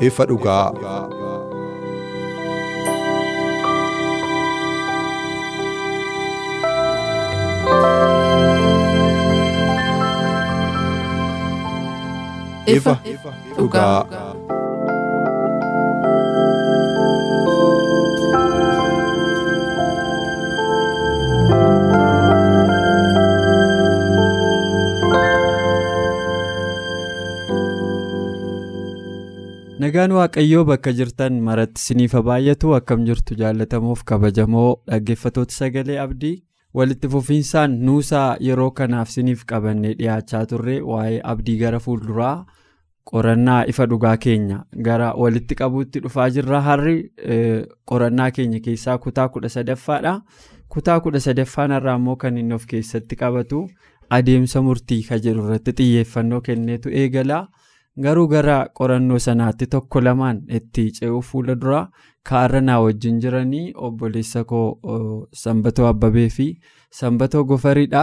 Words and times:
Ifa 0.00 0.24
dhugaa. 0.26 0.72
Ifa 12.66 12.96
dhugaa. 13.56 14.04
Nagaan 29.84 30.12
Waaqayyoo 30.16 30.64
bakka 30.68 30.92
jirtan 30.98 31.38
maratti 31.46 31.82
siniifa 31.82 32.20
baay'atu 32.28 32.74
akkam 32.78 33.04
jirtu 33.08 33.36
jaallatamuuf 33.40 34.02
kabajamoo 34.10 34.68
dhaggeeffatoota 34.90 35.54
sagalee 35.56 35.96
abdii 36.04 36.34
walitti 36.80 37.08
fufinsaan 37.14 37.74
nuusaa 37.88 38.36
yeroo 38.48 38.70
kanaaf 38.80 39.10
siniif 39.14 39.42
qabannee 39.52 39.94
dhiyaachaa 40.00 40.44
turre 40.52 40.76
waa'ee 40.92 41.18
abdii 41.32 41.56
gara 41.64 41.80
fuulduraa 41.86 42.36
qorannaa 43.12 43.58
ifa 43.72 43.86
dhugaa 43.92 44.14
keenya 44.26 44.60
gara 44.88 45.10
walitti 45.24 45.54
qabuutti 45.62 46.00
dhufaa 46.06 46.28
jirra 46.38 46.60
harri 46.68 46.96
qorannaa 47.92 48.30
keenya 48.38 48.60
keessaa 48.68 48.96
kutaa 49.08 49.28
kudha 49.36 49.48
sadaffaadha 49.56 50.14
kutaa 50.76 51.00
kudha 51.08 51.20
sadaffaan 51.26 51.76
irraa 51.80 51.96
immoo 52.02 52.16
kan 52.24 52.38
inni 52.44 52.54
of 52.60 52.66
keessatti 52.74 53.16
qabatu 53.24 53.66
adeemsa 54.20 54.62
murtii 54.70 55.02
ka 55.10 55.18
jedhu 55.28 55.44
irratti 55.48 55.72
xiyyeeffannoo 55.82 56.40
kenneetu 56.48 56.88
eegala. 57.02 57.42
Garuu 58.02 58.26
gara 58.28 58.56
qorannoo 58.78 59.18
sanaatti 59.26 59.66
tokko 59.72 60.00
lamaan 60.04 60.38
itti 60.58 60.84
ce'uu 60.96 61.20
fuula 61.28 61.54
dura 61.62 61.80
kaarra 62.28 62.60
naa 62.60 62.80
wajjin 62.84 63.20
jiranii 63.22 63.72
obboleessa 63.86 64.44
koo 64.50 64.66
sanbatoo 65.42 65.86
abbabee 65.92 66.28
fi 66.36 66.46
sanbatoo 67.00 67.44
gofariidha 67.50 68.02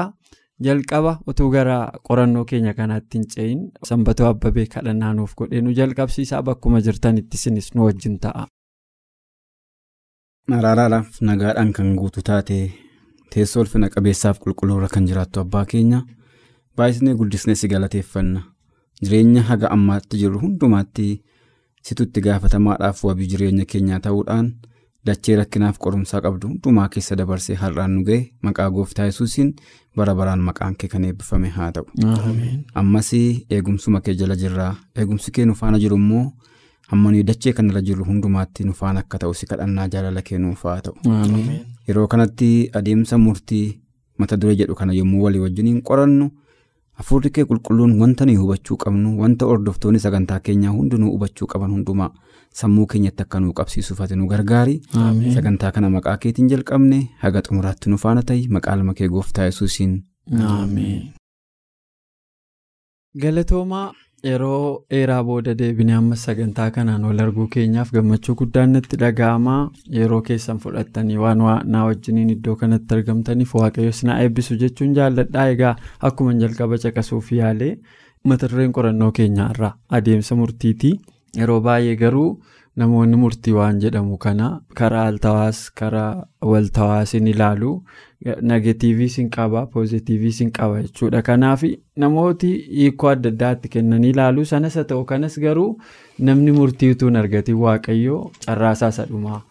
jalqaba 0.67 1.11
utuu 1.33 1.49
gara 1.55 1.77
qorannoo 2.07 2.45
keenya 2.51 2.73
kanaatti 2.79 3.17
hin 3.17 3.27
ce'in 3.33 3.61
sanbatoo 3.89 4.27
abbabee 4.29 4.65
kadhannaa 4.75 5.13
nuuf 5.19 5.35
godhee 5.41 5.61
nu 5.65 5.73
jalqabsiisaa 5.79 6.41
bakkuma 6.49 6.81
jirtanitti 6.87 7.37
sinis 7.43 7.69
nu 7.75 7.85
wajjin 7.87 8.17
ta'a. 8.25 8.45
Araaraadhaaf 10.57 11.19
nagaadhaan 11.27 11.73
kan 11.73 11.91
guutu 11.99 12.21
taate 12.29 12.57
teessoo 13.33 13.61
ulfina 13.63 13.89
qabeessaaf 13.93 14.39
qulqulluurra 14.43 14.87
kan 14.95 15.05
jiraattu 15.09 15.39
abbaa 15.43 15.65
keenya 15.73 15.99
baay'isnee 16.77 17.13
guddisnee 17.19 17.55
si 17.55 17.67
galateeffanna. 17.73 18.41
Jireenya 19.03 19.41
haga 19.49 19.71
ammaatti 19.75 20.17
jirru 20.21 20.39
hundumaatti 20.43 21.07
situtti 21.89 22.21
gaafatamaadhaaf 22.25 23.03
wabii 23.07 23.27
jireenya 23.31 23.65
keenyaa 23.71 23.99
ta'uudhaan 24.07 24.51
dachee 25.09 25.35
rakkinaaf 25.39 25.77
qorumsaa 25.83 26.21
qabdu 26.25 26.47
hundumaa 26.51 26.87
keessa 26.95 27.15
dabarsee 27.21 27.55
har'aan 27.61 27.91
nu 27.95 28.03
ga'e 28.09 28.19
maqaa 28.47 28.69
gooftaa 28.75 29.05
yesuusiin 29.09 29.49
bara 29.97 30.13
baraan 30.19 30.39
maqaan 30.49 30.75
kee 30.81 30.87
kan 30.91 31.03
eebbifame 31.07 31.49
haa 31.55 31.71
ta'u. 31.71 31.85
ammas 32.81 33.09
eegumsuma 33.13 34.01
kee 34.05 34.13
jala 34.19 34.35
jirraa 34.41 34.75
eegumsi 34.95 35.31
kee 35.37 35.45
nu 35.49 35.55
faana 35.61 35.79
jiru 35.83 35.95
immoo 36.01 36.25
hamma 36.91 37.11
nuyi 37.11 37.23
dachee 37.29 37.53
kanarra 37.57 37.81
jirru 37.87 38.05
hundumaatti 38.11 38.63
nu 38.67 38.73
faana 38.81 38.99
akka 39.05 39.17
ta'u 39.23 39.33
si 39.39 39.45
kadhannaa 39.53 39.87
jaalala 39.95 40.21
kee 40.27 40.37
nuuf 40.43 40.63
haa 40.69 40.81
ta'u. 40.81 40.95
yeroo 41.87 42.07
kanatti 42.13 42.51
adeemsa 42.79 43.17
murtii 43.25 43.65
mata 44.19 44.37
duree 44.41 44.55
jedhu 44.61 44.75
kana 44.79 44.93
yommuu 44.99 45.23
walii 45.25 45.39
wajjiniin 45.45 45.81
qorannu. 45.89 46.29
Hafuurri 46.99 47.29
kee 47.35 47.45
qulqulluun 47.49 47.93
wanta 48.01 48.25
nuyi 48.25 48.37
hubachuu 48.41 48.77
qabnu 48.83 49.11
wanta 49.21 49.45
hordoftoonni 49.51 49.99
sagantaa 50.05 50.39
keenyaa 50.47 50.71
hundinuu 50.77 51.11
hubachuu 51.13 51.47
qaban 51.53 51.71
hundumaa 51.75 52.09
sammuu 52.59 52.85
keenyatti 52.93 53.23
akka 53.25 53.39
nuu 53.39 53.53
qabsiisuuf 53.59 54.01
ati 54.05 54.15
nu 54.19 54.27
gargaari. 54.33 54.75
Sagantaa 55.35 55.71
kana 55.71 55.89
maqaa 55.95 56.17
keetiin 56.25 56.49
jalqabne 56.53 56.99
haga 57.23 57.41
xumuraatti 57.47 57.89
nu 57.89 57.97
faana 58.03 58.21
ta'i 58.31 58.47
maqaa 58.57 58.75
ilma 58.79 58.93
kee 58.99 59.07
gooftaa 59.15 59.45
yesuusiin. 59.49 59.93
Galatoomaa 63.21 63.87
yeroo 64.29 64.83
dheeraa 64.91 65.23
booda 65.27 65.53
deebinee 65.59 65.95
amma 65.99 66.15
sagantaa 66.23 66.69
kanaan 66.75 67.05
wal 67.09 67.19
arguu 67.23 67.47
keenyaaf 67.55 67.91
gammachuu 67.95 68.35
guddaan 68.41 68.73
natti 68.77 68.97
dhaga'amaa. 69.03 69.61
Yeroo 69.97 70.21
keessan 70.27 70.59
fudhattanii 70.65 71.17
waan 71.23 71.41
naa 71.73 71.85
wajjiniin 71.89 72.29
iddoo 72.35 72.55
kanatti 72.61 72.95
argamtaniif 72.97 73.55
waaqayyo 73.59 73.91
sinaa 73.99 74.19
eebbisu 74.25 74.55
jechuun 74.63 74.93
jaalladhaa. 74.99 75.47
Egaa 75.55 75.75
akkuma 76.09 76.33
jalqaba 76.43 76.77
caqasuuf 76.85 77.31
yaalee 77.39 77.73
mata 78.23 78.47
dureen 78.51 78.71
qorannoo 78.77 79.11
keenyaarraa 79.11 79.73
adeemsa 79.99 80.35
murtiitii 80.35 80.93
yeroo 81.41 81.59
baay'ee 81.67 81.95
garuu 82.03 82.29
namoonni 82.81 83.17
murtii 83.23 83.53
waan 83.57 83.79
jedhamu 83.83 84.17
kana 84.25 84.49
karaa 84.79 85.05
altawaas 85.11 85.61
karaa 85.79 86.25
waltawaasiin 86.51 87.27
ilaalu 87.33 87.71
negatiiviis 88.41 89.17
hin 89.19 89.29
qaba 89.35 89.65
poozitiiviis 89.75 90.39
hin 90.41 90.51
qaba 90.57 90.81
jechuudha. 90.81 91.21
Kanaaf 91.29 91.63
namooti 92.03 92.49
hiikoo 92.79 93.09
adda 93.13 93.29
addaatti 93.35 93.69
kennanii 93.75 94.09
ilaalu 94.15 94.45
sanas 94.45 94.75
haa 94.79 94.83
ta'u 94.91 95.05
kanas 95.13 95.39
garuu 95.45 95.69
namni 96.29 96.51
murtii 96.57 96.91
utuu 96.95 97.07
hin 97.11 97.15
argatiin 97.23 97.57
waaqayyoo 97.67 98.19
carraasaa 98.45 98.91
sadhumaa 98.97 99.41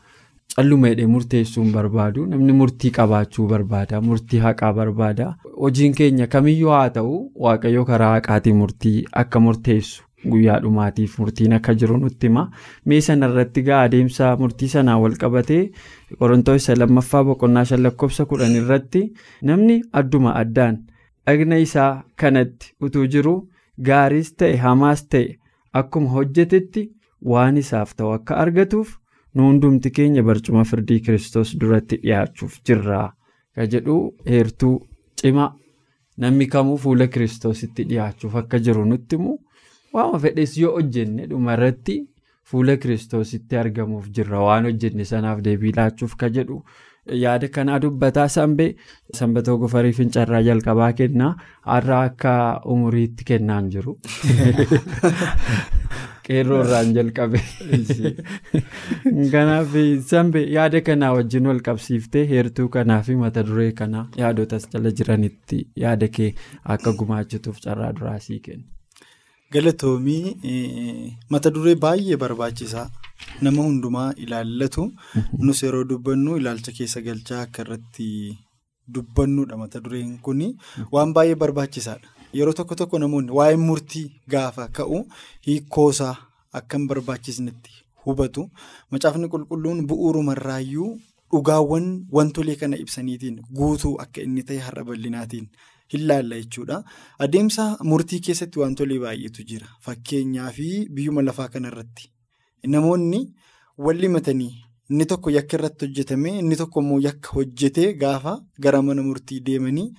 calluma 0.57 0.89
hidhee 0.93 1.07
murteessuu 1.15 1.63
hin 1.65 1.73
barbaadu 1.79 2.27
namni 2.35 2.53
murtii 2.61 2.91
qabaachuu 3.01 3.47
barbaada 3.55 4.01
murtii 4.11 4.39
haqaa 4.45 4.73
barbaada. 4.79 5.33
Hojiin 5.61 5.95
keenya 6.03 6.27
kamiyyuu 6.37 6.71
haa 6.77 6.89
ta'u 7.01 7.17
waaqayyoo 7.47 7.85
karaa 7.91 8.13
haqaatiin 8.15 8.57
murtii 8.63 8.97
akka 9.25 9.41
murteessu. 9.49 10.03
Guyyaa 10.31 10.59
dhumaatiif 10.63 11.19
murtiin 11.19 11.53
akka 11.59 11.75
jiru 11.83 11.97
nutti 12.01 12.27
hima 12.29 12.43
mee 12.93 13.01
sanarratti 13.07 13.63
gaa 13.69 13.81
adeemsa 13.89 14.31
murtii 14.41 14.69
sanaa 14.75 14.99
wal 15.03 15.17
qabatee 15.23 15.63
qorontoos 16.19 16.63
isa 16.63 16.77
lammaffaa 16.81 17.23
boqonnaa 17.29 17.65
shan 17.71 17.83
lakkoofsa 17.87 18.27
kudhan 18.33 18.57
irratti 18.61 19.03
namni 19.51 19.77
adduma 20.03 20.35
addaan 20.43 20.79
dhagna 21.27 21.57
isaa 21.67 21.91
kanatti 22.21 22.73
utuu 22.89 23.07
jiru 23.15 23.35
gaariis 23.91 24.33
ta'e 24.43 24.57
hamaas 24.67 25.05
ta'e 25.15 25.27
akkuma 25.83 26.11
hojjetetti 26.17 26.83
waan 27.33 27.57
isaaf 27.63 27.95
ta'u 27.97 28.11
akka 28.19 28.37
argatuuf 28.45 28.97
nu 29.35 29.47
hundumti 29.49 29.91
keenya 29.97 30.23
barcuma 30.29 30.65
firdii 30.71 31.01
kiristoos 31.07 31.57
duratti 31.61 31.97
dhiyaachuuf 32.05 32.61
jirra 32.67 33.03
ka 33.55 33.67
jedhu 33.73 33.97
heertuu 34.31 34.77
cimaa 35.23 35.51
namni 36.25 36.47
kamuu 36.55 36.77
fuula 36.85 37.07
kiristoositti 37.15 37.85
dhiyaachuuf 37.91 38.35
akka 38.41 38.59
jiru 38.67 38.85
nutti 38.85 39.17
himu. 39.17 39.37
Waama 39.95 40.19
fedhes 40.25 40.57
yoo 40.59 40.73
hojjenne 40.77 41.27
dhumarratti 41.31 41.97
fuula 42.51 42.77
kiristoositti 42.77 43.59
argamuuf 43.63 44.07
jirra. 44.19 44.45
Waan 44.47 44.69
hojjenne 44.71 45.05
sanaaf 45.11 45.43
deebii 45.47 45.75
laachuuf 45.81 46.15
ka 46.23 46.31
jedhu. 46.37 46.63
Yaada 47.25 47.49
kanaa 47.49 47.79
dubbataa 47.83 48.29
sanbee 48.35 48.69
sanbatoo 49.19 49.57
gofarii 49.63 49.93
fincarraa 49.99 50.43
jalqabaa 50.49 50.93
kennaa. 51.01 51.33
Har'a 51.73 52.01
akka 52.09 52.33
umuriitti 52.75 53.25
kennaan 53.33 53.71
jiru. 53.75 53.97
Qeerroo 56.27 56.59
irraan 56.65 56.91
jalqabe. 56.97 57.41
Kanaaf 59.37 59.79
sanbee 60.11 60.45
yaada 60.57 60.83
kanaa 60.91 61.15
wajjin 61.19 61.49
wal 61.51 61.63
qabsiiftee 61.71 62.27
heertuu 62.35 62.69
kanaa 62.77 63.01
fi 63.09 63.17
mata 63.23 63.47
duree 63.49 63.73
kanaa 63.81 64.05
yaadotas 64.25 64.69
jala 64.75 64.93
jiranitti 65.01 65.63
yaada 65.87 66.11
kee 66.19 66.31
akka 66.77 66.95
gumaachituuf 67.01 67.65
carraa 67.65 67.91
duraasii 68.01 68.41
kenna. 68.47 68.80
Galatoomii 69.53 71.17
mata 71.31 71.51
duree 71.51 71.75
baay'ee 71.75 72.17
barbaachisaa. 72.17 72.89
Nama 73.43 73.63
hundumaa 73.63 74.13
ilaallatu. 74.17 74.85
Nus 75.39 75.63
yeroo 75.63 75.85
dubbannu 75.85 76.37
ilaalcha 76.39 76.73
keessa 76.77 77.01
galchaa 77.07 77.41
akka 77.47 77.63
irratti 77.65 78.07
dubbannuudha 78.95 79.57
mata 79.63 79.81
dureen 79.85 80.13
kun 80.23 80.43
waan 80.93 81.13
baay'ee 81.17 81.35
barbaachisaadha. 81.43 82.07
Yeroo 82.39 82.53
tokko 82.61 82.75
tokko 82.83 82.99
namoonni 83.03 83.33
waa'ee 83.39 83.57
murtii 83.57 84.05
gaafa 84.35 84.69
ka'u 84.79 85.01
hiikkoosaa 85.47 86.15
akka 86.61 86.79
hin 86.79 86.87
barbaachisnetti 86.93 87.71
hubatu. 88.07 88.47
Macaafni 88.91 89.29
qulqulluun 89.35 89.83
bu'uurumarraayyuu 89.91 90.91
dhugaawwan 91.33 91.91
wantolee 92.13 92.57
kana 92.63 92.77
ibsaniitiin 92.85 93.43
guutuu 93.59 93.97
akka 94.07 94.23
inni 94.23 94.43
ta'e 94.47 94.59
har'a 94.69 94.85
bal'inaatiin 94.93 95.47
hin 95.93 96.07
laalla 96.09 96.37
jechuudha. 96.41 96.79
Adeemsa 97.27 97.67
murtii 97.91 98.21
keessatti 98.27 98.59
wantolee 98.63 98.99
baay'eetu 99.05 99.43
jira. 99.51 99.67
Fakkeenyaa 99.87 100.51
fi 100.59 100.69
biyyuma 100.95 101.23
lafaa 101.29 101.49
kanarratti 101.49 102.11
namoonni 102.77 103.21
wal 103.79 104.01
himatanii 104.07 104.55
inni 104.91 105.07
tokko 105.11 105.31
yakka 105.31 105.57
irratti 105.59 105.87
hojjetame 105.87 106.39
inni 106.39 106.57
tokko 106.63 106.81
immoo 106.85 107.01
yakka 107.09 107.29
hojjetee 107.37 107.93
gaafa 108.05 108.33
gara 108.67 108.83
mana 108.83 109.03
murtii 109.03 109.41
deemanii 109.51 109.93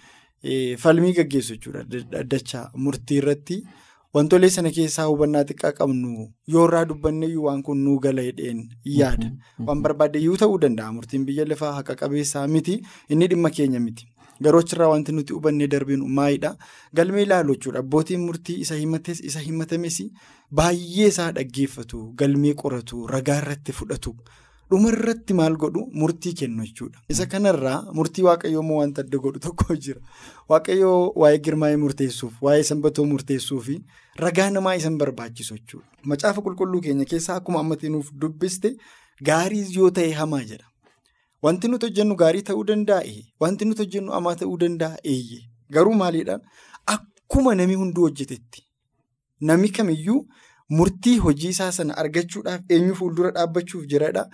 falmii 0.77 1.13
gaggeessu 1.13 1.53
jechuudha. 1.55 1.85
Dachaa 2.23 2.71
murtii 2.75 3.17
irratti. 3.23 3.63
Wantolee 4.13 4.49
sana 4.49 4.71
keessaa 4.75 5.05
hubannaa 5.07 5.43
xiqqaa 5.49 5.71
qabnu 5.77 6.25
yoo 6.53 6.63
irraa 6.67 6.85
dubbanneeyyuu 6.85 7.43
waan 7.45 7.61
kun 7.63 7.77
nuu 7.83 7.99
gala 8.05 8.21
hidheen 8.25 8.57
yaada. 8.83 9.29
Waan 9.67 9.81
barbaadeyyuu 9.85 10.35
ta'uu 10.41 10.57
danda'a. 10.63 10.91
Murtiin 10.95 11.23
biyya 11.25 11.45
lafaa 11.51 11.71
haqa 11.77 11.95
qabeessaa 12.01 12.47
miti. 12.47 12.81
Inni 13.09 13.27
dhimma 13.33 13.49
keenya 13.49 13.79
miti. 13.79 14.10
Garuu 14.41 14.59
achirraa 14.65 14.87
wanti 14.93 15.11
nuti 15.15 15.33
hubannee 15.33 15.67
darbinu 15.67 16.07
maayidha. 16.19 16.55
Galmee 16.93 17.23
ilaalu 17.27 17.55
jechuudha. 17.55 17.79
Abbootiin 17.85 18.21
murtii 18.27 18.59
isa 18.65 18.75
himates 18.75 19.19
isa 19.31 19.39
himatames 19.39 19.97
baay'ee 20.51 21.07
isaa 21.13 21.31
dhaggeeffatu. 21.31 22.05
Galmee 22.21 22.53
qoratu. 22.53 23.07
Ragaa 23.07 23.37
irratti 23.43 23.71
fudhatu. 23.81 24.15
Dhuma 24.71 24.89
irratti 24.95 25.33
maal 25.37 25.55
godhu 25.61 25.81
murtii 26.01 26.31
kennu 26.41 26.63
jechuudha. 26.65 27.01
Isa 27.09 27.25
kanarraa 27.33 27.79
murtii 27.97 28.23
waaqayyoo 28.27 28.61
immoo 28.63 28.77
wanta 28.81 29.01
adda 29.05 29.17
godhu 29.25 29.39
tokko 29.45 29.75
jira. 29.85 29.99
Waaqayyoo 30.49 31.11
waa'ee 31.23 31.41
girmaa'ee 31.47 31.77
murteessuuf, 31.83 32.37
waa'ee 32.41 32.63
sanbatoo 32.69 33.05
murteessuu 33.11 33.59
fi 33.67 33.75
ragaa 34.25 34.49
namaa 34.57 34.75
isan 34.79 34.97
barbaachisu 34.97 35.57
jechuudha. 35.59 35.87
Macaafa 36.13 36.41
qulqulluu 36.47 36.81
keenya 36.87 37.05
keessaa 37.13 37.35
akkuma 37.41 37.59
ammatti 37.65 37.89
nuuf 37.89 38.13
dubbiste 38.21 38.75
gaarii 39.31 39.65
yoo 39.75 39.89
ta'e 39.99 40.11
hamaa 40.21 40.43
jedha. 40.53 40.70
Wanti 41.41 41.67
nuti 41.67 41.85
hojjennu 41.85 42.15
gaarii 42.15 42.41
ta'uu 42.49 42.63
danda'a. 42.63 43.03
Wanti 43.39 43.65
nuti 43.65 43.81
hojjennu 43.83 44.11
hamaa 44.11 44.35
ta'uu 44.35 44.57
danda'a. 44.57 44.97
Garuu 45.71 45.93
maaliidhaan 45.93 46.41
akkuma 46.85 47.55
namni 47.55 47.75
hunduu 47.75 48.01
hojjetetti 48.07 48.63
namni 49.49 49.69
kamiyyuu 49.69 50.25
murtii 50.69 51.17
hojii 51.17 51.49
isaa 51.55 51.71
sana 51.71 51.97
argachuudhaaf 51.97 52.61
eenyu 52.69 52.95
fuuldura 52.95 53.31
dhaabbachuuf 53.37 53.85
jiradha. 53.93 54.25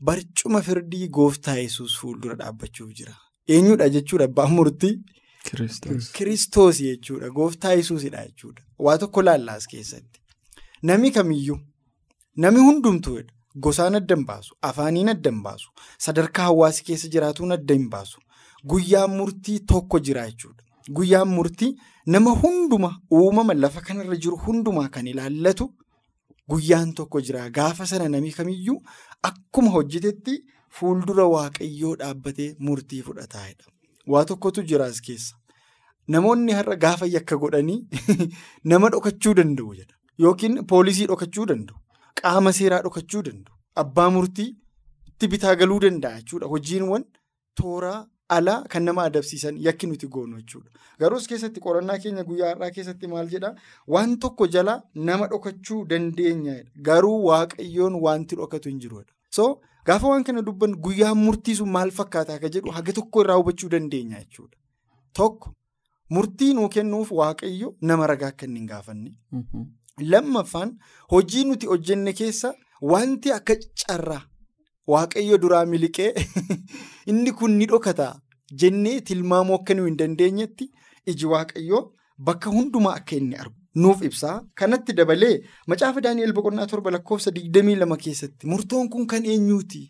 Barcuma 0.00 0.62
firdii 0.62 1.08
gooftaa 1.08 1.56
yesus 1.56 1.98
fuuldura 2.00 2.34
dhaabbachuuf 2.34 2.90
jira. 2.98 3.14
Eenyudha 3.48 3.88
jechuudha 3.88 4.24
abbaan 4.24 4.52
murtii? 4.52 4.98
Kiristoos 6.12 6.78
jechuudha. 6.80 7.30
Gooftaa 7.30 7.72
yesuusidha 7.72 8.26
jechuudha. 8.26 8.62
Waa 8.78 8.98
tokko 8.98 9.22
laallaas 9.22 9.66
keessatti. 9.66 10.20
Nami 10.82 11.10
kamiyyuu 11.10 11.58
nami 12.36 12.60
hundumtuu 12.60 13.20
gosaan 13.66 13.94
adda 14.00 14.16
hin 14.16 14.24
baasu, 14.26 14.56
afaaniin 14.62 15.08
adda 15.14 15.32
baasu, 15.46 15.70
sadarkaa 16.06 16.48
hawaasa 16.50 16.82
keessa 16.88 17.08
jiraatuun 17.14 17.52
adda 17.58 17.74
hin 17.74 17.88
baasu. 17.90 18.20
Guyyaan 18.72 19.10
murtii 19.16 19.58
tokko 19.72 20.00
jira 20.08 20.26
jechuudha. 20.30 20.64
Guyyaan 20.98 21.28
murtii 21.28 21.74
nama 22.06 22.30
hunduma 22.42 22.90
uumama 23.12 23.54
lafa 23.54 23.80
kanarra 23.80 24.16
jiru 24.16 24.36
hundumaa 24.46 24.88
kan 24.88 25.06
ilaallatu. 25.06 25.68
Guyyaan 26.50 26.92
tokko 27.00 27.20
jira 27.20 27.50
gaafa 27.50 27.86
sana 27.86 28.08
namni 28.08 28.32
kamiyyuu 28.32 28.78
akkuma 29.30 29.70
hojjetetti 29.70 30.38
fuuldura 30.78 31.26
waaqayyoo 31.34 31.96
dhaabbatee 32.02 32.54
murtii 32.68 33.02
fudhataa'edha. 33.08 33.70
Waa 34.06 34.24
tokkotu 34.24 34.62
jiraas 34.72 35.00
keessa. 35.08 35.36
Namoonni 36.08 36.52
har'a 36.58 36.76
gaafa 36.86 37.06
yakka 37.16 37.36
godhanii 37.36 37.80
nama 38.72 38.90
dhokachuu 38.94 39.34
danda'u 39.40 39.74
jedha. 39.80 39.94
Yookiin 40.24 40.64
poolisii 40.72 41.06
dhokachuu 41.12 41.46
danda'u. 41.52 41.78
Qaama 42.20 42.52
seeraa 42.58 42.82
dhokachuu 42.86 43.22
danda'u. 43.28 43.54
Abbaa 43.82 44.10
murtii 44.16 44.50
itti 45.08 45.28
bitaa 45.34 45.54
galuu 45.56 45.80
danda'a 45.84 46.20
jechuudha. 46.20 46.46
Hojiiwwan 46.52 47.04
tooraa 47.60 48.06
alaa 48.36 48.62
kan 48.72 48.82
nama 48.84 49.02
adabsiisan 49.08 49.56
yakki 49.66 49.86
nuti 49.90 50.06
goonu 50.14 50.40
jechuudha. 50.40 50.70
Garuus 51.00 51.26
keessatti 51.30 51.60
qorannaa 51.66 51.98
keenya 52.02 52.24
guyyaa 52.30 52.48
har'aa 52.54 52.70
keessatti 52.78 53.06
maal 53.12 53.28
jedhaa 53.34 53.54
waan 53.94 54.16
tokko 54.24 54.46
jala 54.56 54.74
nama 54.94 55.26
dhokachuu 55.32 55.84
dandeenya 55.92 56.56
garuu 56.90 57.18
waaqayyoon 57.28 57.94
wanti 58.06 58.36
dhokatu 58.40 58.68
hin 58.72 58.80
jiru. 58.84 59.04
So 59.30 59.46
gaafa 59.86 60.08
waan 60.12 60.24
kana 60.24 60.42
dubban 60.42 60.74
guyyaan 60.88 61.16
murtii 61.26 61.54
sun 61.60 61.70
maal 61.76 61.90
fakkaata 62.00 62.34
akka 62.40 62.48
jedhu 62.58 62.70
haga 62.80 62.92
tokko 63.00 63.22
irraa 63.24 63.36
hubachuu 63.42 63.68
dandeenya 63.76 64.20
jechuudha. 64.24 64.56
Tokko 65.12 65.54
murtii 66.16 66.52
nuu 66.54 66.68
kennuuf 66.68 67.12
waaqayyo 67.22 67.74
nama 67.80 68.06
ragaa 68.12 68.28
akka 68.34 68.46
hin 68.46 68.66
gaafanne. 68.66 69.14
Lammaffaan 70.00 70.72
hojii 71.12 71.44
nuti 71.44 71.66
hojjenne 71.66 72.12
keessa 72.12 72.54
wanti 72.92 73.32
akka 73.32 73.56
carraa. 73.82 74.22
Waaqayyo 74.88 75.38
duraa 75.38 75.64
miliqee 75.66 76.12
inni 77.10 77.32
kun 77.32 77.56
ni 77.58 77.66
dhokata 77.66 78.08
jennee 78.62 79.00
tilmaamuu 79.00 79.54
akka 79.60 79.74
nuyi 79.74 79.90
hin 79.90 79.98
dandeenyetti 80.02 80.70
iji 81.12 81.26
waaqayyoo 81.32 81.82
bakka 82.30 82.50
hundumaa 82.50 82.94
akka 83.00 83.16
inni 83.16 83.36
argu 83.36 83.54
nuuf 83.74 84.02
ibsaa. 84.02 84.42
Kanatti 84.54 84.92
dabalee 85.00 85.34
macaafa 85.66 86.00
Daani'el 86.06 86.32
boqonnaa 86.38 86.66
torba 86.66 86.90
lakkoofsa 86.90 87.34
digdamii 87.34 87.76
lama 87.82 87.96
keessatti 88.04 88.46
murtoon 88.52 88.88
kun 88.94 89.06
kan 89.06 89.26
eenyuuti? 89.34 89.82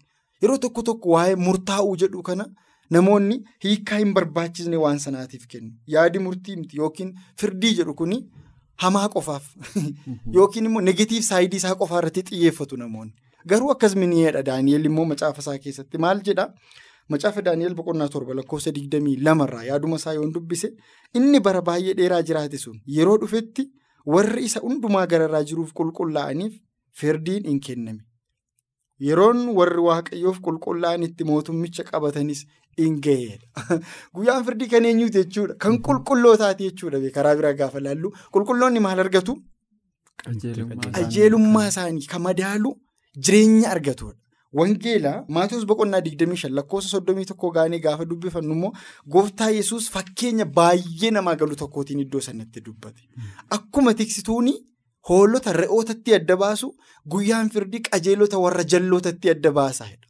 Yeroo 0.42 0.58
tokko 0.64 0.82
tokko 0.90 1.14
waa'ee 1.14 1.36
murtaa'uu 1.44 1.96
jedhu 2.02 2.22
kana 2.30 2.48
namoonni 2.96 3.38
hiikaa 3.64 3.98
hin 4.02 4.12
barbaachisne 4.18 4.76
waan 4.84 4.98
sanaatiif 5.04 5.46
kennu. 5.54 5.72
Yaadi 5.94 6.18
murtii 6.26 6.56
miti 6.56 6.76
yookiin 6.82 7.14
firdii 7.40 7.74
jedhu 7.80 7.94
kuni 8.02 8.20
hamaa 8.84 9.08
qofaaf 9.14 9.44
yookiin 10.36 10.66
immoo 10.70 10.80
negatiiv 10.88 11.22
saayidii 11.28 11.60
isaa 11.62 11.74
qofaa 11.82 11.98
irratti 12.02 12.22
xiyyeeffatu 12.30 12.76
namoonni. 12.82 13.12
Garuu 13.50 13.70
akkas 13.74 13.94
mini'eedha 14.02 14.42
Daani'el 14.50 14.84
immoo 14.90 15.04
macaafa 15.12 15.40
isaa 15.44 15.58
keessatti 15.64 15.98
maal 16.04 16.20
jedhaa? 16.28 16.48
Macaafa 17.14 17.42
Daani'el 17.48 17.74
boqonnaa 17.80 18.08
torba 18.14 18.34
lakkoofsa 18.40 18.72
digdamii 18.78 19.16
lamarraa 19.28 19.64
yaaduma 19.70 19.96
isaa 20.02 20.14
yoon 20.18 20.32
dubbise 20.34 20.70
inni 21.20 21.40
bara 21.48 21.62
baay'ee 21.70 21.94
dheeraa 22.00 22.22
jiraate 22.30 22.58
sun 22.64 22.80
yeroo 22.96 23.16
dhufetti 23.22 23.64
warri 24.16 24.44
isa 24.50 24.60
hundumaa 24.66 25.06
gararraa 25.14 25.42
jiruuf 25.52 25.72
qulqullaa'aniif 25.80 26.58
firdiin 27.00 27.46
hin 27.52 27.60
kenname. 27.68 28.02
Yeroon 29.00 29.48
warri 29.58 29.82
waaqayyoof 29.88 30.40
qulqullaa'an 30.46 31.04
itti 31.08 31.24
mootummicha 31.24 31.84
qabatanis 31.90 32.44
hin 32.78 33.00
ga'eedha. 33.06 33.78
Guyyaan 34.14 34.44
firdii 34.48 34.70
kan 34.74 34.88
eenyuuti 34.90 35.24
jechuudha. 35.24 35.58
Kan 35.64 35.78
qulqullootaati 35.88 36.70
jechuudha 36.70 37.14
karaa 37.18 37.36
biraa 37.40 37.54
gaafa 37.62 37.84
laallu 37.88 38.12
qulqulloonni 38.36 38.84
maal 38.86 39.04
argatu? 39.06 39.36
Qajeelummaa 40.24 41.68
isaanii 41.72 42.06
kan 42.14 42.22
madaalu. 42.28 42.74
Jireenya 43.26 43.70
argatudha. 43.76 44.18
Wangeelaa 44.58 45.24
Maatiyus 45.28 45.66
boqonnaa 45.66 46.00
25 46.00 46.48
lakkoofsa 46.58 46.98
31 46.98 47.50
gaanii 47.56 47.80
gaafa 47.86 48.04
dubbifannu 48.10 48.54
immoo 48.54 48.72
gooftaa 49.14 49.50
yesus 49.50 49.90
fakkeenya 49.96 50.46
baay'ee 50.58 51.10
namaa 51.16 51.34
galu 51.42 51.56
tokkootiin 51.62 52.00
iddoo 52.04 52.20
sanatti 52.28 52.64
dubbate. 52.68 53.02
Akkuma 53.56 53.94
tiksituuni 53.94 54.54
hoolota 55.08 55.52
re'ootatti 55.60 56.14
adda 56.18 56.36
baasu 56.42 56.74
guyyaan 57.14 57.50
firdii 57.54 57.80
qajeelota 57.90 58.38
warra 58.44 58.64
jallootatti 58.74 59.30
adda 59.34 59.52
baasaadha. 59.60 60.08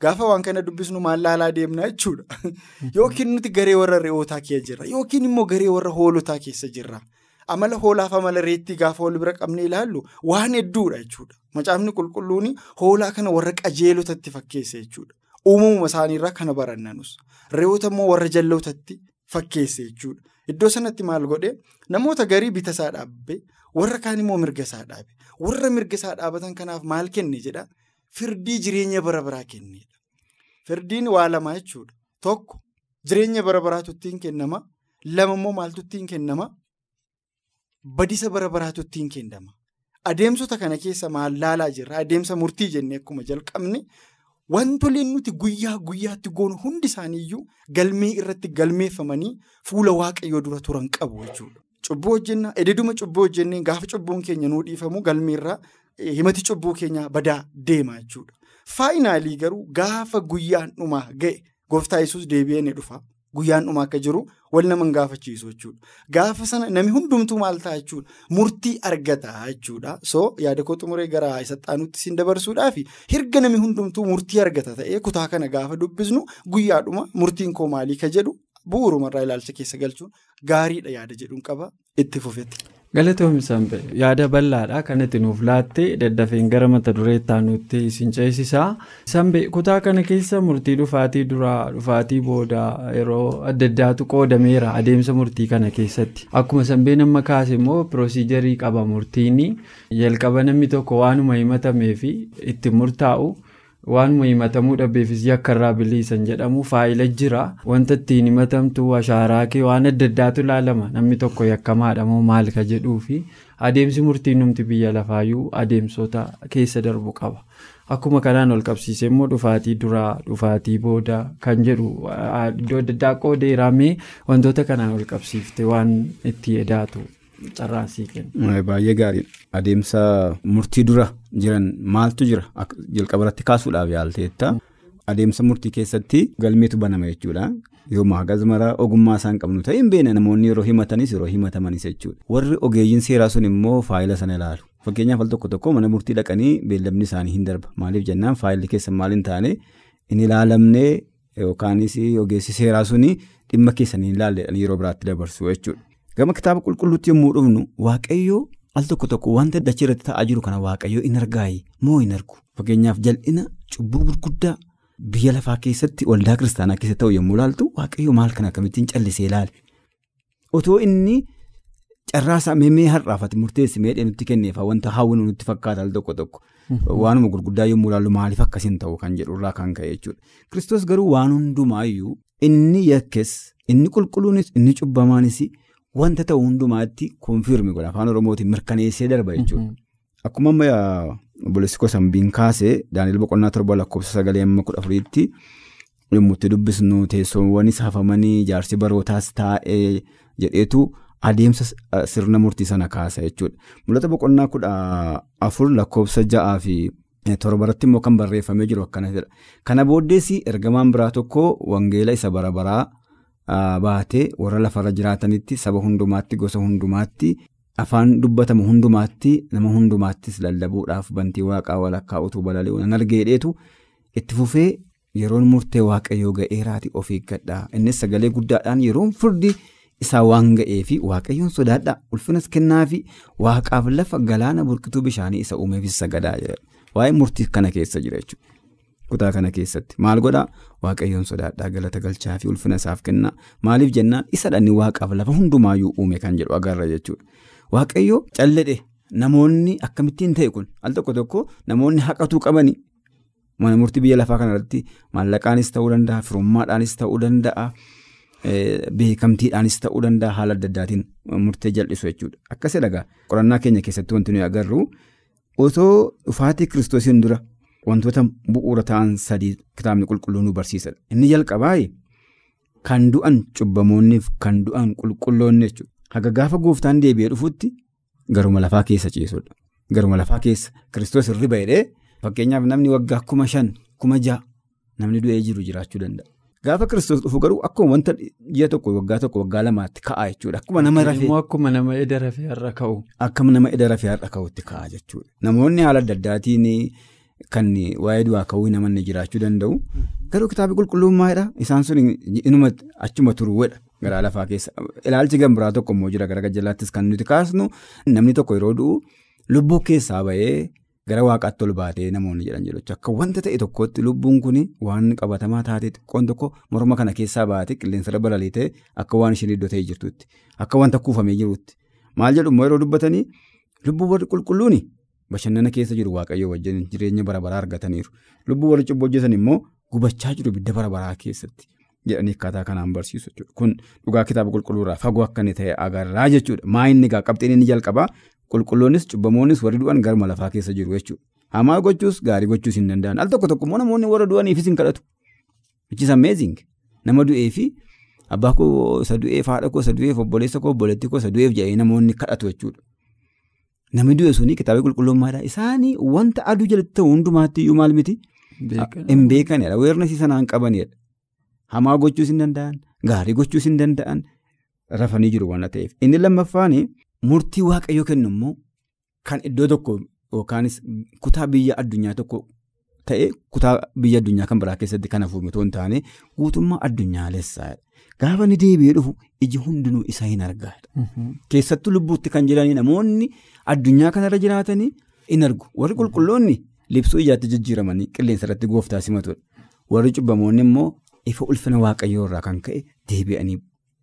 Gaafa 0.00 0.26
waan 0.30 0.42
kana 0.42 0.62
dubbisnu 0.66 1.00
maal 1.00 1.22
laalaa 1.22 1.52
deemna 1.54 1.88
jechuudha. 1.88 2.24
Yookiin 2.96 3.34
nuti 3.34 3.50
garee 3.50 3.74
warra 3.74 3.98
re'ootaa 4.04 4.40
keessa 4.40 4.66
jirra 4.68 4.90
yookiin 4.90 5.24
immoo 5.30 5.46
garee 5.52 5.68
warra 5.76 5.90
hoolotaa 5.96 6.38
keessa 6.44 6.68
jirra. 6.76 7.00
Amala 7.48 7.78
hoolaaf 7.84 8.12
amala 8.14 8.40
reettii 8.46 8.76
gaafa 8.82 9.04
wal 9.04 9.18
bira 9.18 9.32
qabnee 9.40 9.64
ilaallu 9.70 10.04
waan 10.32 10.54
hedduudha 10.58 11.02
jechuudha. 11.02 11.34
Macaafni 11.54 11.92
qulqulluun 12.00 12.54
hoolaa 12.82 13.12
kana 13.12 13.30
warra 13.36 13.52
qajeelotatti 13.62 14.30
fakkeessa 14.36 14.78
jechuudha. 14.84 15.14
Uumamuma 15.46 15.86
isaaniirraa 15.92 16.30
kana 16.40 16.54
barannanus. 16.54 17.16
Re'oota 17.52 17.90
immoo 17.94 18.08
warra 18.12 18.28
jallootatti 18.36 19.00
fakkeessa 19.32 19.82
jechuudha. 19.88 20.22
Iddoo 20.48 20.70
sanatti 20.76 21.02
maal 21.02 21.26
godhee 21.32 21.56
namoota 21.88 22.26
garii 22.34 22.50
bita 22.50 22.76
isaa 22.76 22.90
dhaabbe 22.94 23.42
warra 23.74 23.98
kaan 23.98 24.18
immoo 24.22 24.38
mirga 24.38 24.62
isaa 24.62 24.84
dhaabe. 24.84 25.10
Warra 25.40 25.70
mirga 25.70 25.96
isaa 26.00 26.14
dhaabatan 26.20 26.54
kanaaf 26.54 26.82
maal 26.92 27.08
kenne 27.10 27.40
jedhaa? 27.46 27.66
Firdii 28.18 28.58
jireenya 28.64 29.02
bara 29.02 29.22
baraa 29.22 29.44
kennedha. 29.44 29.96
Firdiin 30.66 31.08
waa 31.08 31.28
lama 31.28 31.54
jechuudha. 31.58 31.94
Tokko 32.20 32.60
jireenya 33.04 33.42
bara 33.42 33.60
baraatu 33.60 33.92
ittiin 33.96 34.18
kennama. 34.20 34.58
Lama 35.04 35.34
immoo 35.34 35.52
maaltu 35.52 35.80
ittiin 35.86 36.06
kennama? 36.06 36.50
Badisa 37.84 38.30
bara 38.30 38.48
baraatu 38.48 38.80
ittiin 38.86 39.08
kennama. 39.08 39.52
Adeemsota 40.04 40.58
kana 40.58 40.76
keessa 40.78 41.08
maal 41.08 41.38
laalaa 41.40 41.70
jirra? 41.70 41.96
Adeemsa 42.04 42.36
murtii 42.36 42.68
jennee 42.74 42.98
akkuma 43.00 43.22
jalqabne 43.22 43.80
wantoleen 44.54 45.12
nuti 45.14 45.30
guyyaa 45.32 45.78
guyyaatti 45.78 46.30
goonu 46.38 46.56
hundi 46.64 46.86
isaaniiyyuu 46.90 47.42
galmee 47.78 48.10
irratti 48.20 48.48
galmeeffamanii 48.48 49.32
fuula 49.68 49.92
waaqayyoo 50.00 50.40
dura 50.46 50.60
turan 50.60 50.88
qabu 50.96 51.24
jechuudha. 51.26 51.60
Cubbuu 51.88 52.10
hojjennaa 52.16 52.52
ededuma 52.62 52.94
cubbuu 53.02 53.22
hojjennee 53.26 53.62
gaafa 53.68 53.86
cubbuun 53.92 54.22
keenya 54.22 54.48
nuu 54.48 54.62
dhiifamu 54.66 55.00
galmeerraa 55.02 55.58
himati 56.18 56.42
cubbuu 56.48 56.72
keenyaa 56.80 57.08
badaa 57.08 57.44
deema 57.54 58.00
jechuudha. 58.00 58.34
Faayinaalii 58.76 59.36
garuu 59.36 59.64
gaafa 59.78 60.20
guyyaan 60.20 60.72
dhumaa 60.78 61.06
ga'e 61.24 61.42
gooftaa 61.70 62.00
yesus 62.04 62.28
deebi'ee 62.34 62.62
ni 62.62 62.72
dhufa. 62.80 63.00
guyyaan 63.38 63.64
dhumaa 63.66 63.82
akka 63.86 63.98
jiru 64.04 64.20
wal 64.54 64.66
nama 64.70 64.84
hin 64.84 64.92
gaafachiisu 64.94 65.50
jechuudha. 65.50 65.78
Gaafa 66.16 66.46
sana 66.52 66.68
namni 66.76 66.90
hundumtuu 66.94 67.36
maal 67.42 67.60
ta'a 67.66 67.76
jechuudha 67.80 68.10
murtii 68.38 68.72
argata 68.90 69.34
jechuudha. 69.50 69.92
So 70.12 70.22
yaada 70.46 70.62
koo 70.70 70.76
xumuree 70.80 71.06
gara 71.12 71.28
isa 71.44 71.56
xaanutti 71.66 72.00
siin 72.00 72.16
dabarsuudhaaf 72.20 72.76
hirga 73.12 73.40
namni 73.44 73.58
hundumtuu 73.66 74.04
murtii 74.08 74.40
argata 74.46 74.74
ta'ee 74.80 74.98
kutaa 75.08 75.28
kana 75.34 75.48
gaafa 75.54 75.76
dubbisnu 75.84 76.24
guyyaadhuma 76.56 77.06
murtiin 77.22 77.52
koo 77.60 77.68
maalii 77.76 77.96
ka 78.02 78.08
jedhu 78.18 78.34
bu'uurumarraa 78.68 79.22
ilaalcha 79.28 79.52
keessa 79.60 79.78
galchuun 79.84 80.10
gaariidha 80.52 80.90
yaada 80.98 81.14
jedhuun 81.22 81.42
qaba 81.48 81.70
itti 81.96 82.20
fufetti. 82.26 82.58
Galatoomii 82.98 83.42
Sanbee 83.46 83.78
yaada 83.98 84.24
bal'aadha 84.34 84.78
kan 84.86 85.00
itti 85.04 85.18
nuuf 85.24 85.42
laatte 85.48 85.82
daddafeen 86.00 86.48
gara 86.54 86.68
mata 86.68 86.92
duree 86.96 87.14
itti 87.18 87.82
isin 87.90 88.10
ceesisaa. 88.16 88.76
Sanbee 89.12 89.42
kutaa 89.56 89.76
kana 89.84 90.02
keessa 90.08 90.40
murtii 90.46 90.74
dhufaatii 90.80 91.22
duraa 91.32 91.70
dhufaatii 91.76 92.20
boodaa 92.28 92.92
yeroo 92.96 93.28
adda 93.50 93.66
addaatu 93.70 94.06
qoodameera 94.14 94.72
adeemsa 94.80 95.14
murtii 95.20 95.46
kana 95.52 95.70
keessatti. 95.76 96.26
Akkuma 96.32 96.64
Sanbeen 96.64 97.00
amma 97.06 97.22
kaase 97.22 97.54
immoo 97.60 97.84
piroosiijarii 97.92 98.56
qaba 98.64 98.84
murtiin 98.94 99.38
jalqaba 100.00 100.42
namni 100.50 100.66
tokko 100.74 100.98
waanuma 101.04 101.36
himatamee 101.42 101.94
fi 102.02 102.12
itti 102.54 102.70
murtaa'u. 102.80 103.30
Waanuma 103.86 104.26
himatamuu 104.26 104.76
dhabeefis 104.76 105.24
yakka 105.26 105.52
irraa 105.54 105.72
biliisan 105.74 106.24
jedhamu 106.26 106.64
faayila 106.64 107.06
jira. 107.06 107.42
Wanta 107.64 107.94
ittiin 107.94 108.24
himatamtu 108.30 108.94
ashaaraa 108.96 109.46
kee 109.46 109.62
waan 109.62 109.86
adda 109.90 110.06
addaatu 110.10 110.40
ilaalama. 110.44 110.88
Namni 110.92 111.16
tokko 111.16 111.44
yakkamaadha 111.44 112.04
moo 112.06 112.22
maal 112.22 112.50
ka 112.56 112.64
jedhuu 112.64 112.98
fi 113.06 113.22
adeemsi 113.68 114.02
murtiin 114.02 114.38
numti 114.38 114.64
biyya 114.64 114.92
lafaayyuu 114.92 115.48
adeemsota 115.62 116.26
keessa 116.50 116.82
darbu 116.82 117.12
qaba. 117.20 117.40
Akkuma 117.94 118.20
kanaan 118.20 118.52
ol 118.54 118.62
qabsiisee 118.62 119.08
immoo 119.10 119.26
dhufaatii 119.30 119.74
duraa 119.84 120.10
dhufaatii 120.26 120.78
booda 120.78 121.16
kan 121.46 121.64
jedhu 121.68 121.88
iddoo 122.60 122.78
adda 122.82 122.92
addaa 122.94 123.14
qoodeeramee 123.24 123.96
wantoota 124.28 124.64
kanaan 124.64 124.92
ol 124.98 125.04
qabsiifte 125.14 125.64
waan 125.72 125.96
itti 126.32 126.60
edaatu. 126.60 127.00
Baay'ee 128.70 128.94
gaariidha. 128.94 129.28
Adeemsa 129.58 130.00
murtii 130.44 130.84
dura 130.90 131.06
jiran 131.44 131.66
maaltu 131.96 132.24
jira 132.30 132.44
jalqabarratti 132.98 133.44
kaasuudhaaf 133.50 133.88
yaalteetta. 133.96 134.54
Adeemsa 135.06 135.42
murtii 135.48 135.70
keessatti 135.76 136.20
galmeetu 136.44 136.76
banama 136.78 137.06
jechuudha. 137.12 137.50
Yooma 137.90 138.18
hagas 138.20 138.42
maraa 138.50 138.74
ogummaa 138.84 139.16
isaan 139.20 139.38
qabnu 139.42 139.62
ta'e 139.66 139.76
hin 139.78 139.88
beekne 139.92 140.12
namoonni 140.18 140.46
yeroo 140.50 140.62
himatanis 140.70 141.12
yeroo 141.14 141.26
himatamanis 141.32 141.84
jechuudha. 141.88 142.18
Warri 142.28 142.56
ogeeyyiin 142.68 143.00
seeraa 143.06 143.28
sun 143.34 143.44
immoo 143.48 143.80
faayila 143.88 144.16
sana 144.22 144.36
ilaalu. 144.38 144.62
Fakkeenyaaf 144.84 145.20
al 145.24 145.28
tokko 145.32 145.48
tokko 145.54 145.72
mana 145.76 145.88
murtii 145.94 146.14
dhaqanii 146.18 146.52
beellamni 146.68 147.04
isaanii 147.08 147.32
hin 147.38 147.44
darba. 147.48 147.68
Maaliif 147.76 148.04
jennaan 148.06 148.36
faayilli 148.42 148.68
keessa 148.74 148.90
maal 149.00 149.10
hin 149.16 149.22
taane 149.22 149.56
hin 150.10 150.20
ilaalamne 150.26 150.84
yookaanis 151.44 151.96
ogeessi 152.22 152.52
seeraa 152.62 152.84
suni 152.84 153.10
dhimma 153.52 153.72
keessanii 153.80 154.06
hin 154.12 154.16
ilaalle 154.20 154.46
yeroo 154.62 154.76
biraatti 154.82 155.06
dabarsu 155.10 155.48
jechuudha. 155.50 155.80
Gama 156.20 156.32
kitaaba 156.38 156.60
qulqulluutti 156.66 157.10
yommuu 157.10 157.32
dhufnu 157.34 157.60
waaqayyoo 157.86 158.40
al 158.78 158.84
tokko 158.90 159.06
tokko 159.12 159.32
wanta 159.38 159.60
dachee 159.68 159.86
irratti 159.86 160.06
ta'aa 160.08 160.24
jiru 160.30 160.40
kana 160.46 160.58
waaqayyoo 160.66 161.02
in 161.08 161.16
argaayi 161.20 161.58
moo 161.88 161.98
hin 162.02 162.12
argu? 162.18 162.36
Fakkeenyaaf 162.56 162.98
jal'ina 163.06 163.44
cubbuu 163.76 164.02
gurguddaa 164.08 164.54
biyya 165.14 165.32
lafaa 165.36 165.56
keessatti 165.66 166.08
waldaa 166.12 166.36
kiristaanaa 166.40 166.76
keessa 166.80 166.98
ta'u 167.02 167.10
yommuu 167.16 167.36
ilaaltu 167.38 167.68
waaqayyoo 167.78 168.14
maal 168.18 168.34
kana 168.38 168.48
akkamittiin 168.52 168.86
callisee 168.92 169.26
ilaale 169.26 169.52
otoo 170.58 170.78
inni 170.86 171.14
carraasaa 172.12 172.54
meemee 172.64 172.88
har'aafate 172.96 173.36
murteessi 173.44 173.80
meedhee 173.86 174.04
nutti 174.10 174.24
kenneefa 174.32 174.64
wanta 174.72 174.90
hawwinu 174.98 175.24
nutti 175.30 175.44
fakkaata 175.52 175.82
al 175.86 175.92
tokko 175.96 176.14
tokko? 176.20 176.42
Waanuma 177.04 177.28
gurguddaa 177.36 177.66
yommuu 177.72 177.90
ilaallu 177.94 178.10
maaliif 178.18 178.40
akkasiin 178.46 178.78
ta'u 178.84 178.96
kan 179.04 179.16
jedhu 179.20 179.38
irraa 179.38 179.52
kan 179.62 179.72
ka'e 179.78 179.88
jechuudha. 179.94 180.20
Kiristoos 180.50 180.84
garuu 180.90 181.08
waan 181.14 181.32
hundumaayyuu 181.36 182.12
inni 182.48 182.84
yakkes 182.90 183.32
inni 183.68 183.88
qulqulluunis 183.96 184.52
inni 184.56 184.74
cubbamaanis. 184.82 185.40
Wanta 185.94 186.24
ta'u 186.24 186.38
hundumaatti 186.40 187.08
koonfirmi 187.26 187.72
godha 187.74 187.88
afaan 187.90 188.08
oromootiin 188.12 188.50
mirkaneessee 188.50 189.08
darba 189.10 189.34
jechuudha. 189.36 189.72
Akkuma 190.24 190.50
amma 190.50 191.18
obboleessi 191.46 191.78
Kosambiin 191.82 192.30
kaasee 192.30 192.74
Daani'el 192.94 193.18
boqonnaa 193.18 193.50
torba 193.50 193.76
lakkoofsa 193.80 194.12
sagalee 194.20 194.42
amma 194.46 194.62
kudha 194.62 194.78
afuriitti 194.82 195.24
yommuu 196.12 196.34
itti 196.38 196.48
dubbisnu 196.52 197.06
teessoowwanis 197.14 197.80
hafamanii 197.86 198.44
jaarsi 198.46 198.76
barootaas 198.76 199.32
taa'ee 199.40 200.02
jedheetu 200.44 200.84
adeemsa 201.22 201.64
sirna 202.12 202.38
murtii 202.38 202.66
sana 202.66 202.88
kaasa 202.88 203.22
jechuudha. 203.26 203.56
Mul'ata 203.86 204.08
boqonnaa 204.14 204.46
kudha 204.54 204.72
afur 205.40 205.70
lakkoofsa 205.80 206.22
ja'aa 206.36 206.58
fi 206.60 206.76
torbarratti 207.38 207.86
immoo 207.86 208.00
kan 208.00 208.16
barreeffamee 208.16 208.66
jiru 208.66 208.82
akkanatidha. 208.86 209.26
Kana 209.64 209.84
booddees 209.84 210.30
ergamaan 210.46 210.92
biraa 210.92 211.10
tokko 211.10 211.56
wangeela 211.74 212.12
isa 212.12 212.30
bara 212.30 212.52
baraa. 212.52 212.86
Baatee 213.86 214.26
warra 214.38 214.58
lafarra 214.66 214.92
jiraatanitti 214.98 215.56
saba 215.64 215.78
hundumaatti 215.86 216.36
gosa 216.42 216.58
hundumaatti 216.58 217.30
afaan 217.84 218.12
dubbatamu 218.22 218.64
hundumaatti 218.68 219.32
nama 219.52 219.68
hundumaattis 219.76 220.38
lallabuudhaaf 220.44 221.10
bantii 221.18 221.42
waaqaa 221.50 221.78
walakkaa 221.84 222.20
utuu 222.26 222.42
balali'u 222.42 222.78
nan 222.82 222.92
argeedheetu. 222.98 223.54
Itti 224.16 224.34
fufee 224.34 224.68
yeroon 225.20 225.46
murtee 225.52 225.80
waaqayyoo 225.88 226.32
ga'eeraati 226.38 226.90
of 226.94 227.10
eeggadha 227.16 227.60
innis 227.78 228.00
sagalee 228.04 228.30
guddaadhaan 228.36 228.82
yeroon 228.86 229.12
firdi 229.22 229.54
isaa 230.04 230.22
waan 230.30 230.54
ga'eefi 230.58 230.98
waaqayyoon 231.10 231.50
sodaadha. 231.56 231.96
Ulfinas 232.12 232.48
kennaafi 232.48 233.04
waaqaaf 233.46 233.86
lafa 233.98 234.18
galaana 234.30 234.64
burqituu 234.64 235.02
bishaanii 235.08 235.40
isa 235.46 235.56
uumeefis 235.56 235.98
sagadaa 236.04 236.36
waa'ee 236.94 237.12
murtii 237.22 237.46
kana 237.56 237.70
keessa 237.70 238.00
jira 238.06 238.18
jechuudha. 238.22 238.44
Kutaa 239.12 239.32
kana 239.36 239.50
keessatti. 239.56 239.94
Maal 239.98 240.20
godhaa? 240.26 240.46
Waaqayyoon 240.82 241.24
sodaadhaa 241.30 241.70
galata 241.76 242.00
galchaa 242.04 242.38
fi 242.42 242.48
ulfina 242.52 242.76
isaaf 242.82 243.02
kennaa 243.08 243.32
maaliif 243.68 243.90
jennaan 243.96 244.24
isa 244.38 244.50
dhanni 244.54 244.70
waaqaaf 244.80 245.12
lafa 245.20 245.32
hundumaayyuu 245.38 245.92
uume 245.98 246.18
kan 246.24 246.36
jedhu 246.40 246.54
agarra 246.58 246.86
jechuudha. 246.92 247.24
Waaqayyoo 247.72 248.20
calledhe 248.36 248.76
namoonni 249.22 249.76
akkamittiin 249.88 250.34
ta'e 250.38 250.50
kun? 250.56 250.66
Al 250.82 250.92
tokko 250.98 251.12
tokko 251.20 251.46
namoonni 251.66 252.00
haqatuu 252.08 252.40
qabanii. 252.46 252.76
Mana 253.62 253.76
murtii 253.76 254.00
biyya 254.02 254.16
lafaa 254.16 254.38
kanarratti 254.40 254.84
maallaqaanis 255.12 255.70
ta'uu 255.72 255.90
danda'a 255.92 256.22
firummaadhaanis 256.28 256.94
ta'uu 257.00 257.18
danda'a 257.24 257.64
beekamtiidhaanis 258.98 259.76
ta'uu 259.84 260.00
danda'a 260.04 260.32
haala 260.38 260.54
adda 260.56 260.68
addaatiin 260.70 261.02
murtee 261.46 261.72
jal'isu 261.78 262.06
jechuudha. 262.10 262.38
Akkasii 262.54 262.80
dhagaa 262.84 263.04
qorannaa 263.30 263.58
keenya 263.64 263.82
keessatti 263.86 264.14
wanti 264.16 264.32
nuyi 264.32 264.44
agarru 264.48 264.80
osoo 265.58 266.12
dhufaatii 266.26 266.66
kiristoosiin 266.72 267.20
dura. 267.22 267.38
Wantoota 267.86 268.22
bu'uura 268.52 268.82
ta'an 268.90 269.16
sadii 269.16 269.56
kitaabni 269.76 270.06
qulqulluu 270.10 270.42
nu 270.42 270.52
barsiisadha. 270.52 270.98
Inni 271.12 271.28
jalqabaa 271.32 271.76
kan 272.88 273.10
du'an 273.12 273.36
cubbamoonniif 273.56 274.28
kan 274.42 274.64
du'an 274.66 274.94
qulqulloonni 275.00 275.66
jechuudha. 275.68 275.90
Haga 276.14 276.30
gaafa 276.38 276.58
gooftaan 276.58 277.00
deebi'ee 277.02 277.28
dhufutti 277.32 277.72
garuma 278.34 278.60
lafaa 278.60 278.82
keessa 278.88 279.10
ciisudha. 279.14 279.52
Garuma 279.94 280.16
lafaa 280.16 280.38
keessa 280.40 280.70
kiristoos 280.92 281.28
irri 281.32 281.48
ba'edhee 281.54 281.82
fakkeenyaaf 282.22 282.64
namni 282.72 282.88
waggaa 282.94 283.20
kuma 283.20 283.46
shan 283.52 283.72
kuma 283.98 284.18
ja'a 284.26 284.42
namni 284.98 285.20
du'ee 285.24 285.40
jiru 285.46 285.62
jiraachuu 285.68 286.00
danda'a. 286.02 286.26
Gaafa 286.64 286.86
kiristoos 286.86 287.20
dhufu 287.24 287.38
garuu 287.44 287.60
akkuma 287.68 287.92
wanta 287.92 288.12
ji'a 288.56 288.68
tokko 288.68 288.94
waggaa 288.98 289.18
tokko 289.24 289.38
waggaa 289.44 289.62
lamaatti 289.68 290.00
ka'a 290.08 290.26
jechuudha. 290.32 290.58
Akkuma 290.58 290.82
nama 290.82 291.04
rafee. 291.04 291.28
Akkuma 291.38 291.70
nama 291.70 291.96
eda 291.96 292.18
rafee 292.18 292.48
har'a 292.52 292.72
ka'u. 292.72 292.98
Akkuma 293.28 293.52
nama 293.52 293.70
eda 293.76 293.88
rafee 293.88 294.10
har'a 294.12 294.28
ka'utti 294.34 294.62
ka'a 294.72 294.88
jechuudha. 294.94 295.28
Namoonni 295.42 295.82
haala 295.88 295.98
adda 296.04 296.14
addaatiin. 296.18 296.66
Kan 297.48 297.68
waa'ee 298.06 298.24
du'aa 298.28 298.44
ka'uu 298.50 298.68
namoonni 298.74 299.02
jiraachuu 299.06 299.40
danda'u. 299.44 299.78
Garuu 300.32 300.48
kitaabni 300.48 300.76
qulqullummaadha. 300.80 301.44
Isaan 301.58 301.82
sun 301.84 301.98
inuma 302.44 302.70
achuma 303.06 303.34
turuudha. 303.34 303.80
Garaa 304.02 304.20
lafaa 304.26 304.46
keessa. 304.50 304.70
Ilaalchi 305.04 305.38
gambiraa 305.38 305.72
tokko 305.72 305.92
immoo 305.96 306.10
jira 306.10 306.26
gara 306.26 306.40
gajjalaattis 306.44 306.90
kan 306.92 307.08
nuti 307.08 307.24
kaasnu 307.30 307.68
namni 308.06 308.34
tokko 308.38 308.54
yeroo 308.58 308.74
du'u 308.78 309.00
lubbuu 309.54 309.80
keessaa 309.88 310.22
bahee 310.28 310.70
gara 311.10 311.24
waaqaatti 311.26 311.64
ol 311.66 311.72
baatee 311.80 312.10
namoonni 312.14 312.44
jedhan 312.48 312.64
jedhu 312.68 312.80
akka 312.94 313.12
wanta 313.18 313.42
ta'e 313.46 313.58
tokkotti 313.62 314.02
lubbuun 314.06 314.38
kun 314.44 314.58
waan 314.88 315.10
qabatamaa 315.20 315.62
taatee 315.68 315.90
xiqqoon 315.96 316.26
tokko 316.30 316.52
morma 316.70 316.96
kana 317.00 317.12
keessaa 317.18 317.46
baatee 317.52 317.76
qilleensarra 317.82 318.20
balaliitee 318.26 318.68
akka 319.04 319.18
waan 319.22 319.32
isheen 319.38 319.50
iddoo 319.56 319.68
ta'e 319.74 319.82
jirtutti 319.90 320.26
akka 320.66 320.78
wanta 320.84 320.98
kuufamee 321.08 321.36
jirutti 321.42 321.74
maal 322.22 322.34
jedhu 322.40 322.54
yeroo 322.62 322.78
dubbatanii 322.84 323.24
lubbuu 323.86 324.08
warri 324.12 324.26
qulqulluuni. 324.32 324.80
Bashannana 325.30 325.70
keessa 325.70 325.94
jiru 325.94 326.12
waaqayyo 326.14 326.48
wajjin 326.50 326.86
jireenya 326.90 327.24
bara 327.24 327.40
baraa 327.40 327.58
argataniiru. 327.62 328.10
Lubbuu 328.46 328.70
warri 328.70 328.84
cubbuu 328.84 329.06
hojjetan 329.06 329.32
immoo 329.32 329.60
gubachaa 329.92 330.34
jiru 330.34 330.50
ibidda 330.52 330.72
bara 330.72 330.90
baraa 330.90 331.14
keessatti 331.14 331.68
jedhanii 332.06 332.34
akkaataa 332.36 332.64
kanaan 332.64 332.92
barsiisu. 332.92 333.30
Kun 333.54 333.76
dhugaa 334.04 334.24
kitaaba 334.24 334.50
qulqulluurraa 334.50 334.96
fagoo 334.96 335.22
akka 335.24 335.42
inni 335.42 335.54
ta'e 335.54 335.74
agarraa 335.86 336.28
jechuudha. 336.34 336.62
Maa 336.64 336.86
inni 336.88 337.06
egaa 337.06 337.22
qabxiin 337.22 337.52
inni 337.56 337.66
jalqabaa 337.70 338.06
qulqulloonnis 338.52 339.06
cubbamoonnis 339.12 339.62
warri 339.62 339.78
du'an 339.78 340.00
garuma 340.02 340.26
lafaa 340.32 340.50
keessa 340.50 340.72
jiru 340.74 340.92
jechuudha. 340.98 341.22
Hamaa 341.54 341.80
gochuus 341.80 342.22
gaarii 342.24 342.46
gochuus 342.46 342.74
hin 342.80 342.88
danda'an. 342.88 343.18
Al 343.18 343.28
tokko 343.30 343.46
tokko 343.54 343.66
immoo 343.66 343.78
namoonni 343.78 344.06
warra 344.06 344.26
du'aniifis 344.26 344.66
hin 344.70 344.76
kadhatu. 344.76 345.02
Which 345.90 346.02
is 346.02 346.10
amazing. 346.10 346.56
Nama 347.04 347.24
du'ee 347.24 347.50
fi 347.50 347.64
abbaa 348.28 348.52
koo 348.58 349.00
isa 349.02 349.18
du'eef 349.18 349.46
haadha 349.52 349.70
koo 349.70 349.80
isa 349.86 349.92
du'eef 349.92 350.18
obboleessa 350.24 350.60
koo 350.60 350.70
obboleettii 350.74 351.08
koo 351.10 351.18
isa 351.22 351.30
du'eef 351.30 351.52
jedhanii 351.56 351.76
namoonni 351.82 352.14
kadhatu 352.14 352.46
jechuudha. 352.50 352.80
Namni 353.98 354.14
du'e 354.18 354.32
suni 354.38 354.54
kitaaba 354.60 354.82
qulqullummaadha. 354.86 355.42
Isaanii 355.50 355.96
wanta 356.16 356.46
aduu 356.52 356.66
jalatti 356.72 356.92
ta'u 357.00 357.08
hundumaatti 357.12 357.60
iyyuu 357.64 357.74
maal 357.80 357.92
miti? 357.98 358.14
Hin 359.08 359.22
beekanidha. 359.32 359.76
Weerarsi 359.82 360.16
sanaan 360.22 360.46
qabanidha. 360.52 360.92
Hamaa 361.74 361.96
gochuus 362.04 362.28
hin 362.34 362.38
danda'an. 362.44 362.76
gaarii 363.08 363.32
gochuus 363.36 363.64
hin 363.66 363.76
danda'an 363.80 364.18
rafanii 365.00 365.30
jiru 365.34 365.46
waan 365.50 365.62
ta'eef. 365.74 365.92
Inni 366.04 366.18
lammaffaan 366.18 366.74
murtii 367.30 367.62
waaqayyoo 367.68 368.04
kennu 368.10 368.28
immoo 368.32 368.50
kan 369.28 369.40
iddoo 369.50 369.66
tokko 369.72 369.94
yookaanis 370.34 370.76
kutaa 371.26 371.46
biyya 371.54 371.74
addunyaa 371.82 372.14
tokko 372.18 372.40
ta'e 373.10 373.30
kutaa 373.56 373.72
biyya 374.04 374.18
addunyaa 374.22 374.46
kan 374.50 374.58
biraa 374.64 374.76
keessatti 374.82 375.08
kan 375.14 375.22
hafuuf 375.26 375.44
otoo 375.52 375.62
hin 375.64 375.70
taane 375.76 376.02
guutummaa 376.42 376.78
addunyaalessaadha. 376.88 377.80
Gaafa 378.20 378.46
ni 378.46 378.56
deebi'ee 378.62 378.92
dhufu 378.96 379.14
iji 379.40 379.58
hundinuu 379.66 380.02
isa 380.14 380.24
hin 380.26 380.40
argaadha. 380.48 381.06
Keessattuu 381.48 381.92
lubbuutti 381.92 382.30
kan 382.34 382.46
jiranii 382.50 382.74
namoonni 382.78 383.30
addunyaa 383.74 384.10
kanarra 384.16 384.38
jiraatanii 384.44 384.90
in 385.28 385.42
argu. 385.48 385.66
Warri 385.74 385.94
qulqulloonni 386.00 386.56
libsuu 386.96 387.18
ijaatti 387.24 387.48
jijjiiramanii 387.54 388.06
qilleensa 388.18 388.46
irratti 388.46 388.66
gooftaa 388.74 389.00
simatudha. 389.00 389.40
Warri 389.90 390.12
cubbamoonni 390.12 390.60
immoo 390.66 390.88
ifa 391.32 391.44
ulfina 391.54 391.78
waaqayyoo 391.86 392.26
irraa 392.28 392.40
kan 392.48 392.60
ka'e 392.68 392.84
deebi'anii 393.10 393.58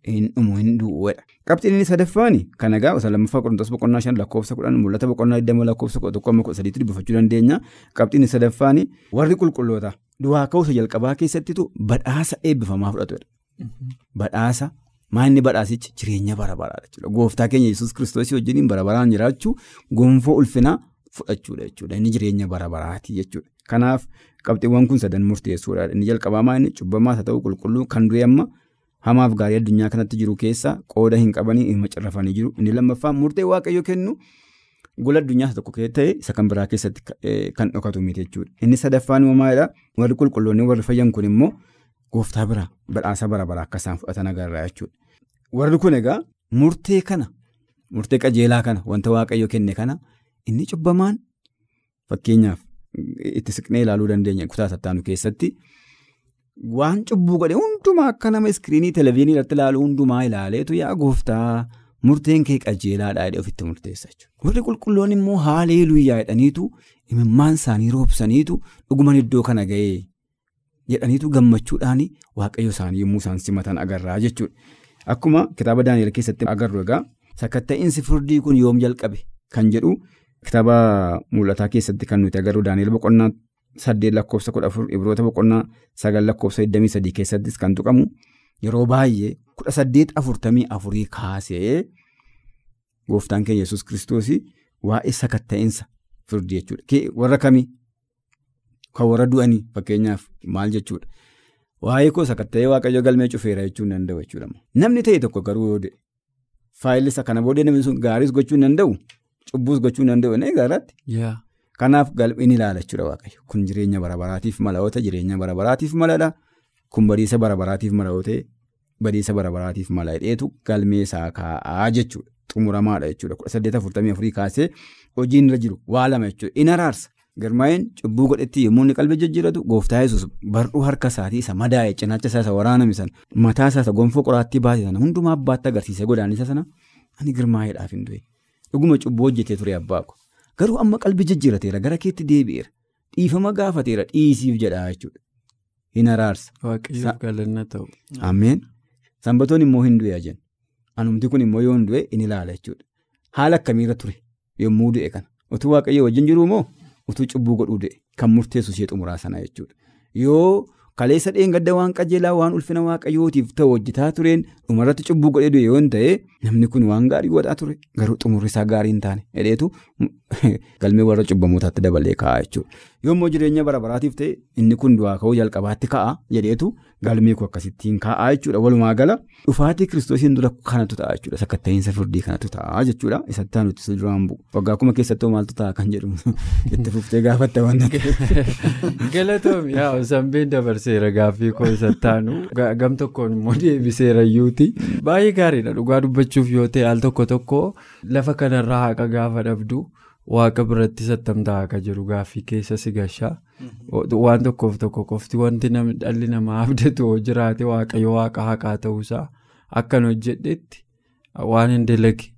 hin 0.08 0.28
dhumu 0.34 0.56
hin 0.58 0.76
du'uudha. 0.80 1.22
Qabxiin 1.48 1.74
inni 1.78 1.84
sadaffaan 1.92 2.36
kan 2.58 2.74
egaa 2.74 2.94
osoo 2.98 3.10
lammaffaa 3.14 3.42
qorontoos 3.46 3.70
boqonnaa 3.76 4.00
shan 4.04 4.16
lakkoofsa 4.20 4.54
kudhan 4.58 4.76
mul'ata 4.82 5.06
boqonnaa 5.14 5.38
digdama 5.40 5.64
lakkoofsa 5.70 6.00
kudha 6.00 6.12
tokko 6.18 6.30
amma 6.30 6.42
kudha 6.42 6.56
sadiitti 6.60 6.80
dubbifachuu 6.84 7.16
dandeenya. 7.16 7.60
Qabxiin 7.94 8.22
inni 8.22 8.28
sadaffaan 8.34 8.84
warri 9.12 9.34
qulqulloota 9.42 9.92
du'aa 10.22 10.46
ka'uusa 10.52 10.72
jalqabaa 10.78 11.14
keessattitu 11.22 11.70
badhaasa 11.90 12.36
eebbifamaa 12.44 12.92
fudhatudha. 12.92 13.26
Badhaasa 14.14 14.70
maanni 15.10 15.40
badhaasichi 15.40 15.92
jireenya 15.96 16.36
bara 16.36 16.56
baraadha 16.56 16.86
jechuudha. 16.86 17.08
Gooftaa 17.16 17.48
keenya 17.48 17.68
yesus 17.68 17.92
kiristoosii 17.94 18.34
wajjin 18.34 18.68
bara 18.68 18.84
baraan 18.84 19.10
jiraachuu 19.10 19.54
gonfoo 19.92 20.36
ulfinaa 20.36 20.78
fudhachuudha 21.12 21.64
jechuudha. 21.68 21.96
Inni 21.96 22.10
jireenya 22.10 22.46
bara 22.48 22.68
baraati 22.68 23.14
jechuudha. 23.14 23.48
Kanaaf 23.68 24.06
qabxiiwwan 24.44 24.86
kun 24.88 24.98
sadan 24.98 25.22
murteessuudha. 25.24 25.90
Inni 25.92 26.06
jalqabaa 26.06 26.42
maanni 26.42 26.70
cubbamaas 26.72 27.16
haa 27.16 27.24
ta'u 27.30 27.40
qulqulluu 27.46 27.86
kan 27.86 28.08
du'e 28.08 28.24
amma 28.24 28.48
hamaaf 29.06 29.34
gaarii 29.40 29.56
addunyaa 29.62 29.88
kanatti 29.90 30.16
jiru 30.20 30.36
keessa 30.36 30.78
qooda 30.94 31.16
hin 31.16 31.32
qabanii 31.32 31.64
hin 31.70 31.78
macarrafanii 31.84 32.32
jiru. 32.34 32.52
Inni 32.58 32.72
lammaffaan 32.72 33.16
murtee 33.16 33.44
waaqayyo 33.44 33.82
kennu 33.82 34.16
gola 34.98 35.18
addunyaa 35.24 35.52
tokko 35.54 35.72
ta'e 35.98 36.10
isa 36.18 36.32
kan 36.32 36.48
biraa 36.48 36.66
keessatti 36.66 37.52
kan 37.56 37.70
dhokatu 37.72 38.00
miti 38.02 38.24
jechuudha. 38.24 38.50
Inni 38.62 38.76
sadaffaan 38.76 39.24
maalidhaa? 39.42 39.68
Warri 39.98 40.14
qulqulloonni 40.14 40.66
warri 40.72 40.82
fayyan 40.82 41.12
kun 41.12 41.24
immoo 41.24 41.52
gooftaa 42.12 42.46
biraa 42.50 42.68
badhaasa 42.94 43.28
bara 43.32 43.46
baraa 43.50 43.62
akka 43.68 43.78
isaan 43.82 43.98
fudhatan 44.02 44.26
agarra 44.32 44.62
jechuudha. 44.68 44.94
Warri 45.58 45.78
kun 45.84 45.94
egaa 46.00 46.18
murtee 46.60 47.00
kana 47.10 47.26
murtee 47.96 48.18
qajeelaa 48.24 48.62
kana 48.68 48.82
wanta 48.92 49.10
waaqayyo 49.16 49.48
kenne 49.54 49.74
kana 49.80 49.98
inni 50.52 50.66
cubbamaan 50.72 51.18
fakkeenyaaf 52.10 52.60
itti 53.40 53.52
siqnee 53.56 53.82
ilaaluu 53.86 54.08
dandeenya 54.12 54.46
kutaa 54.52 54.68
sattaanu 54.74 55.02
keessatti. 55.08 55.48
Waan 56.78 57.02
cubbuu 57.08 57.38
godhe 57.42 57.54
hundumaa 57.60 58.06
akka 58.12 58.30
nama 58.34 58.48
iskiriinii 58.52 58.92
televezyiinii 58.98 59.34
irratti 59.36 59.54
ilaalu 59.58 59.80
hundumaa 59.84 60.22
ilaaleetu 60.28 60.74
yaa 60.80 60.94
gooftaa 61.02 61.66
murteen 62.08 62.44
kee 62.48 62.58
qajeelaadhaa 62.64 63.24
jedhee 63.28 63.40
ofitti 63.44 63.64
murteessa 63.68 64.08
jechuudha. 64.08 64.32
Warri 64.44 64.62
qulqulloonni 64.68 65.14
immoo 65.18 65.36
haaleeluyyaa 65.46 66.18
jedhaniitu 66.22 66.64
imimmaan 67.12 67.54
isaanii 67.60 67.90
roobsaniitu 67.96 68.56
dhuguman 68.90 69.16
iddoo 69.22 69.42
kana 69.50 69.64
ga'ee 69.70 69.98
jedhaniitu 70.92 71.30
gammachuudhaan 71.30 72.00
waaqayyo 72.36 72.70
isaanii 72.76 73.00
yommuu 73.00 73.18
isaan 73.24 73.38
simatan 73.38 73.78
agarraa 73.78 74.18
jechuudha. 74.20 74.54
Akkuma 75.06 75.46
kitaaba 75.56 75.82
Daani'el 75.82 76.12
keessatti 76.12 76.44
agarru 76.54 76.80
egaa 76.84 77.02
sakatta'insi 77.40 78.02
firdii 78.02 78.40
kun 78.40 78.56
yoom 78.56 78.80
jalqabe 78.80 79.18
kan 79.54 79.70
jedhu 79.72 79.92
kitaaba 80.46 80.74
mul'ataa 81.32 81.68
keessatti 81.68 82.06
kan 82.06 82.20
nuti 82.22 82.38
agarru 82.38 82.62
Daani'el 82.62 82.90
boqonnaa. 82.96 83.30
saddeet 83.78 84.14
lakkoofsa 84.16 84.52
kudha 84.54 84.66
afur 84.72 84.86
ibroota 84.96 85.22
boqonnaa 85.22 85.62
sagal 86.02 86.24
lakkoofsa 86.28 86.62
23 86.62 87.12
keessattis 87.16 87.58
kan 87.62 87.74
tuqamu 87.78 88.04
yeroo 88.64 88.86
baay'ee 88.92 89.28
kudha 89.56 89.70
saddeet 89.76 90.12
afurtamii 90.20 90.64
afurii 90.76 91.04
kaasee 91.16 91.74
gooftaan 93.10 93.44
keenya 93.44 93.62
yesus 93.62 93.84
kiristoos 93.84 94.30
waa'ee 94.88 95.12
sakatta'insa 95.20 95.84
firdii 96.30 96.58
jechuudha. 96.60 96.98
Warra 97.20 97.38
kamii 97.44 97.64
kan 98.98 99.06
warra 99.12 99.26
du'anii 99.32 99.60
fakkeenyaaf 99.74 100.22
maal 100.56 100.70
jechuudha. 100.76 101.06
Waa'ee 101.86 102.10
koo 102.14 102.24
sakatta'ee 102.30 102.66
waaqayyo 102.74 103.02
galmee 103.08 103.28
cufeera 103.34 103.62
jechuu 103.68 103.84
hin 103.86 103.92
danda'u 103.94 104.20
jechuudha. 104.22 104.48
Namni 104.74 105.02
ta'e 105.08 105.18
tokko 105.24 105.42
garuu 105.48 105.66
yoo 105.72 105.80
faayilli 106.82 107.08
isa 107.14 107.22
kana 107.28 107.42
booddee 107.42 107.64
namni 107.68 107.82
sun 107.86 108.00
gaariis 108.06 108.32
gochuu 108.38 108.58
danda'u 108.64 108.96
cubbuus 109.50 109.80
gochuu 109.84 110.04
danda'u 110.10 110.34
inni 110.38 110.52
gaaraatti. 110.60 110.94
Kanaaf 111.78 112.08
galmeen 112.20 112.50
ilaala 112.56 112.80
jechuudha 112.84 113.04
waaqayyo. 113.10 113.40
Kun 113.46 113.64
jireenya 113.66 114.00
bara 114.04 114.16
baraatiif 114.22 114.60
malawoota 114.66 115.00
jireenya 115.06 115.38
bara 115.42 115.54
baraatiif 115.60 115.92
maladha. 116.02 116.32
Kun 116.90 117.06
badiisa 117.10 117.38
bara 117.38 117.56
baraatiif 117.56 117.92
malawootee 117.92 118.40
badiisa 119.00 119.34
bara 119.34 119.50
baraatiif 119.56 119.90
mala 119.90 120.12
hidheetu 120.16 120.50
galmee 120.70 121.02
isaa 121.06 121.30
kaa'aa 121.38 121.90
jechuudha. 121.90 122.30
Xumuramaadha 122.52 123.08
jechuudha. 123.12 123.36
Kudha 123.36 123.50
saddeet 123.54 123.74
afurtamii 123.80 124.10
afurii 124.16 124.30
kaasee 124.40 124.68
hojiin 125.16 125.48
irra 125.48 125.58
jiru 125.66 125.80
waa 125.86 126.08
lama 126.08 126.26
jechuudha. 126.32 126.52
In 126.60 126.68
araarsa. 126.76 127.10
Girmaa'een 127.42 127.82
cubbuu 128.00 128.26
godhetti 128.30 128.64
yommuu 128.66 128.84
inni 128.84 128.94
qalbii 128.98 129.16
jijjiiratu 129.22 129.62
gooftaa 129.72 130.00
yesus 130.04 130.24
barduu 130.54 130.80
harka 130.86 131.08
isaatii 131.12 131.38
isa 131.44 131.54
madaa'e 131.62 131.92
cinaacha 132.00 132.28
isaa 132.30 132.40
isa 132.44 132.52
waraaname 132.58 132.94
sana 133.00 133.12
mataa 133.44 133.68
isaa 133.72 133.80
isa 133.86 133.92
gonfoo 133.98 134.22
qoraattii 134.28 134.60
baase 134.66 134.82
sana 134.86 134.98
hundumaa 135.02 135.32
abbaatti 135.38 135.68
agarsiisee 135.72 136.06
godaannisa 136.12 136.46
sana 136.50 136.64
ani 137.20 137.32
girmaa'eedhaaf 137.36 137.90
hin 137.96 138.04
du'e. 138.08 138.20
Dhuguma 138.72 138.98
cubbuu 139.04 139.24
hojjetee 139.28 139.56
ture 139.60 139.74
abbaa 139.76 140.02
ko. 140.08 140.14
Garuu 140.58 140.78
amma 140.82 140.98
qalbii 141.04 141.24
jijjiirateera 141.30 141.80
gara 141.86 141.98
keetti 142.04 142.24
deebi'eera 142.32 142.70
dhiifama 143.16 143.52
gaafateera 143.60 144.04
dhiisiif 144.12 144.58
jedha 144.64 144.82
jechuudha. 144.90 145.20
Hin 145.96 146.08
araarsa. 146.14 146.52
Waaqayyoof 146.64 147.18
galanna 147.22 147.64
ta'u. 147.64 147.86
Ameen. 148.30 148.60
Sanbatoon 149.24 149.62
immoo 149.66 149.82
hin 149.86 149.98
du'e 150.02 150.20
jenna. 150.26 150.40
Anumti 150.96 151.28
kun 151.32 151.40
immoo 151.46 151.60
yoo 151.66 151.74
hin 151.78 151.86
du'e 151.88 152.02
in 152.10 152.20
ilaala 152.26 152.52
jechuudha. 152.58 152.84
Haala 153.38 153.56
akkamiirra 153.62 153.94
ture 154.02 154.14
yommuu 154.64 154.92
du'e 154.98 155.10
kana. 155.14 155.26
Utuu 155.50 155.70
waaqayyo 155.74 156.04
wajjin 156.04 156.26
jiru 156.30 156.46
moo 156.52 156.64
utuu 157.12 157.26
cubbuu 157.34 157.56
godhuu 157.60 157.78
du'e 157.84 157.94
kan 158.22 158.30
murteessu 158.34 158.74
ishee 158.76 158.88
xumuraa 158.92 159.16
sana 159.24 159.40
jechuudha. 159.44 159.74
Yoo 160.24 160.66
kaleessa 161.00 161.30
dheengadda 161.34 161.74
waan 161.78 161.92
qajeelaa 161.98 162.32
waan 162.40 162.54
ulfina 162.58 162.80
waaqayyootiif 162.86 163.50
ta'u 163.60 163.68
hojjetaa 163.72 164.08
tureen 164.16 164.40
dhumarratti 164.68 165.04
cubbuu 165.10 165.30
godhee 165.36 165.50
du'e 165.56 165.62
yoo 165.64 165.82
ta'e 165.94 166.08
namni 166.46 166.70
kun 166.74 166.88
waan 166.90 167.06
gaarii 167.12 167.30
godhaa 167.34 167.54
ture 167.60 167.76
garuu 168.00 168.16
xumurri 168.24 168.50
isaa 168.52 168.64
gaarii 168.72 168.92
hin 168.94 169.00
taane 169.04 169.22
hedheetu 169.40 169.70
galmee 170.84 171.06
warra 171.10 171.24
cubbamootaatti 171.32 171.84
dabalee 171.86 172.16
kaa'a 172.24 172.42
jechuudha. 172.46 172.82
Yommuu 173.06 173.28
jireenya 173.30 173.62
bara 173.66 173.78
baraatiif 173.82 174.14
ta'e 174.18 174.28
inni 174.60 174.76
kun 174.82 174.94
du'aa 174.98 175.18
ka'uu 175.22 175.34
jalqabaatti 175.38 175.86
ka'a 175.90 176.14
jedheetu 176.36 176.68
galmee 177.06 177.34
koo 177.40 177.46
akkasittiin 177.48 177.98
kaa'aa 178.04 178.30
jechuudha. 178.34 178.58
Walumaa 178.64 178.94
gala 179.00 179.14
dhufaatii 179.46 179.86
kiristoosiin 179.92 180.34
dura 180.38 180.50
kanatu 180.70 180.96
ta'a 181.00 181.12
jechuudha. 181.18 181.38
Sakkatta'insa 181.42 181.92
firdii 181.98 182.22
kanatu 182.24 182.48
ta'a 182.54 182.82
jechuudha. 182.88 183.20
Isatti 183.34 183.60
aanutti 183.60 183.94
duraan 184.00 184.24
bu'u. 184.30 184.38
Waggaa 184.58 184.76
kuma 184.80 184.94
keessattuu 184.96 185.30
maaltu 185.34 185.54
ta'a 185.60 185.76
kan 185.76 185.92
jedhu 185.92 186.10
itti 186.74 186.94
fuftee 186.96 187.20
gaafatta 187.26 187.62
waan 187.66 187.84
Galatoom 189.14 189.68
yaa 189.76 189.92
sanbeen 190.10 190.50
dabarseera 190.56 191.12
gaaffii 191.20 191.52
koo 191.60 191.70
isatti 191.76 192.10
aanu 192.14 192.40
gam 192.82 192.96
tokkoon 193.04 193.36
immoo 193.38 193.54
deebiseera 193.62 194.26
iyyuuti. 194.32 194.68
Baay'ee 195.10 195.36
gaariidha 195.38 195.76
dhugaa 195.78 196.00
dubbachuuf 196.08 196.50
yoo 196.56 196.66
ta'e 196.78 196.84
al 196.94 197.06
tokko 197.06 197.28
tokko 197.34 197.62
lafa 198.18 198.34
kanarraa 198.42 198.82
haqa 198.88 199.08
gaafa 199.14 199.46
dhabdu. 199.50 199.84
Waaqa 200.36 200.64
biratti 200.70 201.04
sattamtaa 201.08 201.60
akka 201.66 201.78
jiru 201.84 202.02
gaaffii 202.08 202.42
keessa 202.50 202.76
si 202.80 202.90
gashaa. 202.96 203.34
Waan 204.24 204.42
tokkoof 204.46 204.74
tokko 204.82 205.04
qofti 205.12 205.40
wanti 205.42 205.70
dhalli 205.76 206.26
namaa 206.32 206.58
abdatu 206.64 207.12
jiraate 207.28 207.68
waaqayyo 207.70 208.12
waaqa 208.16 208.48
haqaa 208.50 208.74
ta'uusaa 208.86 209.22
akkan 209.82 210.08
hojjedhetti 210.10 210.84
waan 211.52 211.72
hin 211.76 211.86
dalage 211.92 212.28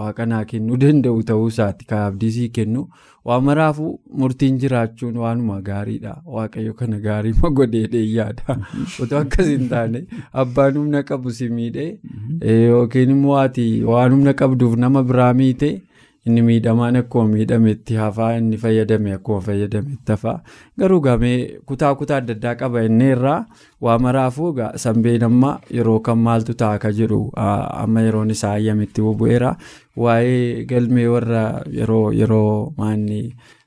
waaqa 0.00 0.26
naa 0.32 0.42
kennuu 0.52 0.80
danda'u 0.84 1.22
ta'uusaati 1.30 1.88
kan 1.94 2.02
abdii 2.10 2.48
kennu 2.58 2.84
waan 3.30 3.46
maraafuu 3.52 3.94
murtiin 4.22 4.58
jiraachuun 4.64 5.16
waanuma 5.24 5.62
gaariidha. 5.70 6.18
Waaqayyo 6.36 6.74
kana 6.82 6.98
gaarii 7.08 7.36
ma 7.42 7.54
godheedhee 7.60 8.06
yaada 8.18 8.60
otoo 9.04 9.20
akkas 9.24 9.52
hin 9.54 9.68
taane 9.74 10.06
abbaan 10.44 10.80
humna 10.82 11.08
qabu 11.12 11.38
si 11.40 11.48
miidhee 11.58 11.90
yookiin 12.68 13.18
immoo 13.18 13.42
ati 13.48 13.72
waan 13.94 14.16
humna 14.18 14.40
qabduuf 14.42 14.76
nama 14.86 15.10
biraa 15.12 15.34
miite. 15.42 15.76
Inni 16.26 16.42
miidhamaan 16.42 16.96
akkuma 17.00 17.28
miidhametti 17.32 17.94
hafaa 18.02 18.30
inni 18.38 18.56
fayyadame 18.62 19.12
akkuma 19.16 19.40
fayyadametti 19.48 20.12
hafaa. 20.12 20.40
Garuu 20.78 21.00
gamee 21.00 21.60
kutaa 21.66 21.94
kutaa 22.00 22.16
adda 22.22 22.34
addaa 22.36 22.54
qaba 22.62 22.82
inni 22.88 23.10
irraa. 23.16 23.46
Waa 23.80 23.98
maraafuu 23.98 24.48
sanbeen 24.84 25.22
amma 25.28 25.52
yeroo 25.78 26.00
kan 26.00 26.18
maaltu 26.18 26.54
ta'a 26.62 26.78
ka 26.78 26.90
jedhu 27.00 27.20
amma 27.36 28.00
yeroon 28.06 28.30
isaa 28.36 28.52
ayyametti 28.58 29.02
bu'eera 29.20 29.52
waa'ee 29.96 30.64
galmee 30.72 31.06
warra 31.14 31.44
yeroo 31.78 32.10
yeroo 32.22 32.72
maanni 32.78 33.20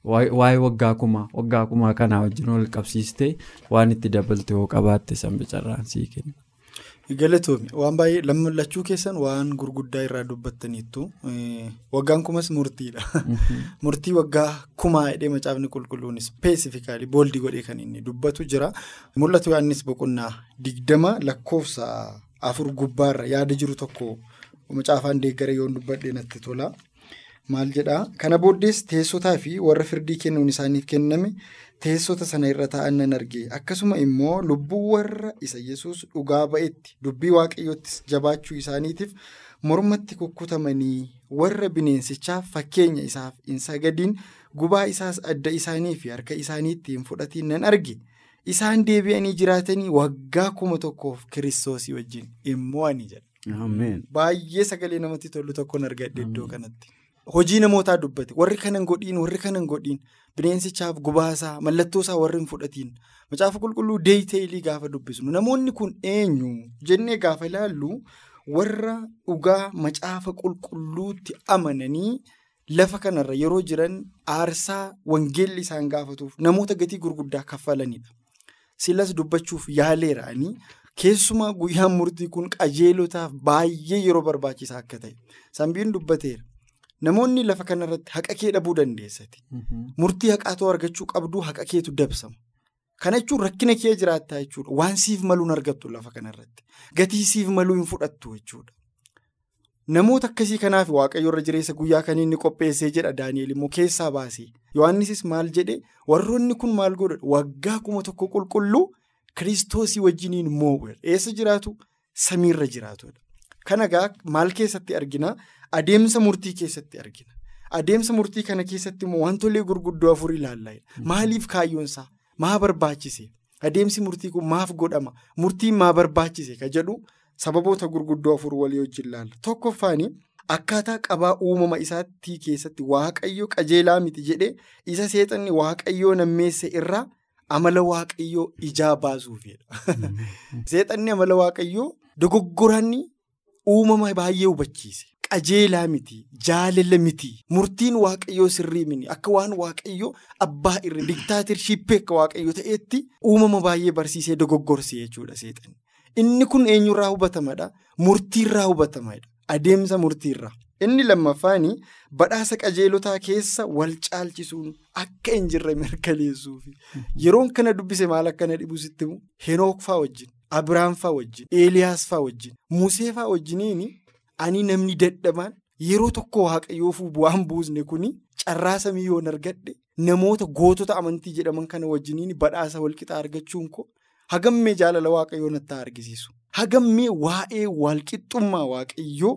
waa'ee 0.04 0.58
waggaa 0.66 0.94
kuma 0.96 1.28
waggaa 1.34 1.66
kumaa 1.72 1.94
kanaa 1.94 2.22
wajjin 2.28 2.50
wal 2.56 2.68
qabsiiste 2.76 3.32
waan 3.72 3.92
itti 3.98 4.10
dabalte 4.18 4.54
yoo 4.54 4.68
qabaatte 4.76 5.16
sanbi 5.16 5.46
carraan 5.52 5.86
sii 5.86 6.08
kenna. 6.14 6.34
Galatoomii 7.10 7.74
waan 7.74 7.96
baay'ee 7.98 8.22
lammallachuu 8.22 8.84
keessan 8.88 9.16
waan 9.22 9.54
gurguddaa 9.62 10.02
irraa 10.08 10.24
dubbattaniittu 10.32 11.06
waggaan 11.96 12.24
kumas 12.24 12.50
murtiidha. 12.58 13.02
Murtii 13.86 14.14
waggaa 14.18 14.52
kumaa 14.84 15.08
hidhee 15.08 15.30
macaafni 15.36 15.72
qulqulluun 15.76 16.20
ispeesifikaalii 16.22 17.10
booldii 17.16 17.42
godhee 17.46 17.64
kan 17.70 17.80
inni 17.86 18.06
dubbatu 18.10 18.46
jira. 18.54 18.70
Mul'atu 19.16 19.56
yaadnis 19.56 19.82
boqonnaa 19.88 20.32
digdama 20.68 21.16
lakkoofsa 21.30 21.88
afur 22.52 22.70
gubbaarra 22.82 23.26
yaada 23.34 23.56
jiru 23.64 23.76
tokko 23.82 24.12
macaafaan 24.70 25.22
deeggara 25.26 25.58
yoon 25.62 25.74
dubbadhee 25.80 26.14
natti 26.20 26.40
tola. 26.46 26.72
Maal 27.50 27.72
jedhaa? 27.76 28.06
Kana 28.22 28.38
booddees 28.38 28.84
teessotaa 28.92 29.38
fi 29.44 29.60
warra 29.68 29.84
firdii 29.92 30.18
kennuun 30.24 30.50
isaaniif 30.54 30.86
kenname 30.92 31.30
teessota 31.86 32.26
sana 32.32 32.50
irra 32.54 32.68
taa'an 32.74 32.98
nan 33.02 33.14
arge. 33.18 33.48
Akkasuma 33.58 33.98
immoo 33.98 34.42
lubbuu 34.42 34.82
warra 34.92 35.32
isa 35.48 35.58
yesus 35.70 36.04
dhugaa 36.14 36.42
ba'etti 36.56 36.96
dubbii 37.04 37.32
waaqayyoottis 37.38 38.04
jabaachuu 38.14 38.58
isaaniitiif 38.64 39.14
mormatti 39.72 40.16
kukkutamanii 40.20 41.10
warra 41.42 41.70
bineensichaaf 41.78 42.52
fakkeenya 42.58 43.04
isaaf 43.12 43.34
hin 43.48 43.60
sagadiin 43.66 44.14
gubaa 44.64 44.84
isaas 44.94 45.22
adda 45.34 45.52
isaanii 45.62 45.96
fi 46.04 46.10
harka 46.16 46.34
isaaniitti 46.44 46.92
hin 46.98 47.04
fudhatiin 47.10 47.48
nan 47.54 47.64
arge. 47.72 47.98
Isaan 48.46 48.86
deebi'anii 48.86 49.34
jiraatanii 49.42 49.90
waggaa 49.98 50.52
kuma 50.62 50.78
tokkoof 50.86 51.26
kiristoosii 51.34 51.94
wajjin 51.98 52.30
immoo 52.54 52.86
ani 52.92 53.10
jedha. 53.16 53.26
Baay'ee 54.14 54.64
sagalee 54.70 55.00
namatti 55.00 55.30
tolu 55.36 55.54
tokkoon 55.54 55.86
argadhe 55.92 56.22
iddoo 56.28 56.48
kanatti. 56.48 56.88
Hojii 57.34 57.60
namootaa 57.60 57.98
dubbate. 57.98 58.34
Warri 58.36 58.58
kanan 58.58 58.86
godhiin 58.86 59.18
warri 59.18 59.38
kanan 59.38 59.66
godhiin. 59.68 60.00
Bineensichaaf 60.38 60.98
gubaasaa 61.08 61.62
mallattoosaa 61.62 62.16
warri 62.22 62.40
hin 62.40 62.48
fudhatiin. 62.48 62.90
Macaafa 63.32 63.60
qulqulluu 63.60 64.00
deeyiteelii 64.08 64.62
gaafa 64.68 64.90
dubbisnu 64.94 65.32
namoonni 65.32 65.72
kun 65.72 65.94
eenyu? 66.14 66.50
Jennee 66.92 67.18
gaafa 67.18 67.46
ilaallu 67.46 68.02
warra 68.58 68.96
dhugaa 69.28 69.70
macaafa 69.74 70.34
qulqulluutti 70.42 71.36
amananii 71.58 72.16
lafa 72.80 73.00
kanarra 73.06 73.36
yeroo 73.44 73.62
jiran 73.62 74.02
aarsaa 74.38 74.82
wangeelli 75.06 75.62
isaan 75.68 75.90
gaafatuuf 75.94 76.34
namoota 76.48 76.76
gatii 76.82 76.98
gurguddaa 77.06 77.44
kaffalanidha. 77.54 78.10
Silas 78.78 79.16
dubbachuuf 79.16 79.70
yaaleera'anii 79.80 80.54
keessumaa 81.02 81.54
guyyaan 81.54 81.92
murtii 82.02 82.28
kun 82.28 82.50
qajeelotaaf 82.58 83.32
baay'ee 83.50 84.02
yeroo 84.06 84.22
barbaachisaa 84.22 84.78
akka 84.84 85.00
ta'e. 85.00 85.14
Sanbiin 85.52 85.92
dubbateera. 85.94 86.44
Namoonni 87.08 87.44
lafa 87.44 87.64
kanarratti 87.64 88.12
haqa 88.16 88.36
kee 88.40 88.52
dhabuu 88.56 88.74
dandeessati. 88.80 89.44
Murtii 89.98 90.32
haqaatoo 90.36 90.70
argachuu 90.74 91.06
qabduu 91.14 91.42
haqa 91.50 91.66
keetu 91.66 91.92
dabsama. 92.02 92.36
Kana 93.04 93.20
jechuun 93.22 93.42
rakkina 93.48 93.76
kee 93.84 93.94
jiraattaa 94.02 94.42
jechuudha. 94.44 94.72
Waan 94.82 94.98
siif 95.04 95.22
maluu 95.32 95.46
hin 95.48 95.54
argattu 95.58 95.90
lafa 95.90 96.12
kanarratti. 96.16 96.64
Gatii 97.02 97.24
siif 97.32 97.48
maluu 97.60 97.76
hin 97.80 97.86
fudhattu 97.92 98.34
jechuudha. 98.36 98.74
Namoota 99.98 100.28
akkasii 100.30 100.58
kanaaf 100.64 100.90
waaqayyo 100.96 101.30
irra 101.32 101.42
jireessa 101.46 101.74
guyyaa 101.78 102.02
kan 102.08 102.20
inni 102.24 102.38
qopheessee 102.44 102.90
jedha 102.98 103.12
Daani'eel 103.22 103.54
immoo 103.56 103.70
keessaa 103.78 104.10
baasee. 104.18 104.50
Yohaannisis 104.76 105.24
maal 105.32 105.48
jedhee 105.60 105.78
warroonni 106.14 106.56
kun 106.64 106.76
maal 106.80 106.96
godhan 107.00 107.24
waggaa 107.34 107.80
kuma 107.88 108.04
tokko 108.10 108.28
qulqulluu 108.36 108.84
kiristoosii 109.42 110.04
wajjiniin 110.06 110.52
moo'u. 110.60 110.92
Eessa 111.04 111.32
jiraatu? 111.40 111.74
Samiirra 112.26 112.68
jiraatudha. 112.76 113.18
Kana 113.66 113.86
egaa 113.90 114.04
maal 114.36 114.52
keessatti 114.60 114.96
argina? 115.02 115.34
Adeemsa 115.72 116.20
murtii 116.20 116.54
keessatti 116.54 117.00
argina. 117.00 117.34
Adeemsa 117.72 118.14
murtii 118.14 118.44
kana 118.44 118.64
keessatti 118.64 119.06
immoo 119.06 119.26
wantoonni 119.26 119.64
gurguddoo 119.64 120.12
afur 120.12 120.34
ilaallaa. 120.34 120.80
Maaliif 121.12 121.48
kaayyoonsaa? 121.48 122.08
Maa 122.38 122.60
barbaachise? 122.60 123.30
Adeemsi 123.62 124.02
murtii 124.02 124.32
kun 124.32 124.46
maaf 124.46 124.74
godhama? 124.74 125.14
Murtiin 125.38 125.76
maa 125.76 125.94
barbaachise? 125.94 126.56
Ka 126.56 126.70
jedhu 126.70 126.96
sababoota 127.36 127.88
gurguddoo 127.88 128.36
afur 128.36 128.56
walii 128.56 128.80
wajjin 128.80 129.06
ilaalla. 129.06 129.36
Tokkoffaan 129.42 130.04
akkaataa 130.56 130.98
qabaa 131.08 131.38
uumama 131.48 131.78
isaatti 131.86 132.40
keessatti 132.46 132.84
waaqayyo 132.94 133.48
qajeelaa 133.56 134.00
miti 134.06 134.24
jedhee 134.30 134.56
isa 134.94 135.10
seexanni 135.10 135.52
waaqayyoo 135.60 136.16
nammeesse 136.22 136.72
irraa 136.82 137.06
amala 137.58 137.84
waaqayyoo 137.92 138.48
ijaa 138.70 138.96
baasuufidha. 138.96 139.66
Seexanni 140.72 141.12
amala 141.12 141.40
waaqayyoo 141.42 141.88
dogoggoranni 142.24 143.02
uumama 143.76 144.14
baay'ee 144.22 144.52
hubachiise. 144.52 145.06
Qajeelaa 145.34 145.88
miti 145.88 146.16
jaalala 146.46 146.98
miti 147.06 147.28
murtiin 147.56 147.98
waaqayyoo 148.04 148.48
sirrii 148.56 148.86
miti 148.92 149.10
akka 149.16 149.32
waan 149.36 149.52
waaqayyoo 149.60 150.10
abbaa 150.46 150.78
irra 150.90 151.04
diktaatershiippii 151.10 152.00
akka 152.02 152.16
waaqayyoo 152.20 152.56
ta'etti 152.60 153.02
uumama 153.32 153.60
baay'ee 153.68 153.94
barsiisee 154.00 154.38
dogoggorse 154.44 154.96
jechuudha 155.02 155.36
seexanni. 155.42 155.78
Inni 156.24 156.46
kun 156.54 156.66
eenyurraa 156.76 157.12
hubatamadha? 157.14 157.70
Murtiirraa 158.08 158.66
hubatamadha. 158.72 159.30
Adeemsa 159.56 159.98
murtiirraa. 160.06 160.52
Inni 160.82 161.04
lammaffaan 161.04 161.70
badhaasa 162.24 162.58
qajeelotaa 162.58 163.16
keessa 163.30 163.66
wal 163.78 163.96
caalchisuun 164.10 164.74
akka 165.04 165.32
hin 165.38 165.48
jirre 165.54 165.76
mirkaneessuufi. 165.76 166.74
Yeroon 167.26 167.54
kana 167.54 167.74
dubbise 167.78 168.08
maal 168.08 168.28
akkana 168.34 168.58
dhibu 168.58 168.78
sitti 168.78 169.06
himu? 169.06 169.74
Wajjin, 169.88 170.30
Abiraam 170.50 170.96
wajjin, 171.04 171.48
Eeliyaas 171.52 172.08
fa'aa 172.08 172.22
wajjin, 172.28 172.56
Musee 172.70 173.12
fa'aa 173.14 173.28
ani 174.46 174.64
namni 174.70 174.96
dadhabaan 175.04 175.54
yeroo 175.90 176.10
tokko 176.18 176.44
waaqayyoof 176.48 177.00
bu'aan 177.18 177.46
buusne 177.52 177.84
kuni 177.92 178.10
carraa 178.44 178.80
samii 178.86 179.06
yoon 179.12 179.28
argadhe 179.34 179.76
namoota 180.10 180.46
gootota 180.60 180.96
amantii 181.02 181.34
jedhaman 181.38 181.68
kana 181.74 181.88
wajjiniin 181.94 182.34
badhaasa 182.44 182.82
walqixaa 182.86 183.18
argachuun 183.24 183.70
koo. 183.78 183.86
Hagammee 184.34 184.76
jaalala 184.82 185.10
waaqayyoo 185.16 185.50
natti 185.56 185.74
argisiisu. 185.84 186.32
Hagammee 186.58 187.10
waa'ee 187.26 187.66
walqixxummaa 187.84 188.66
waaqayyoo 188.74 189.34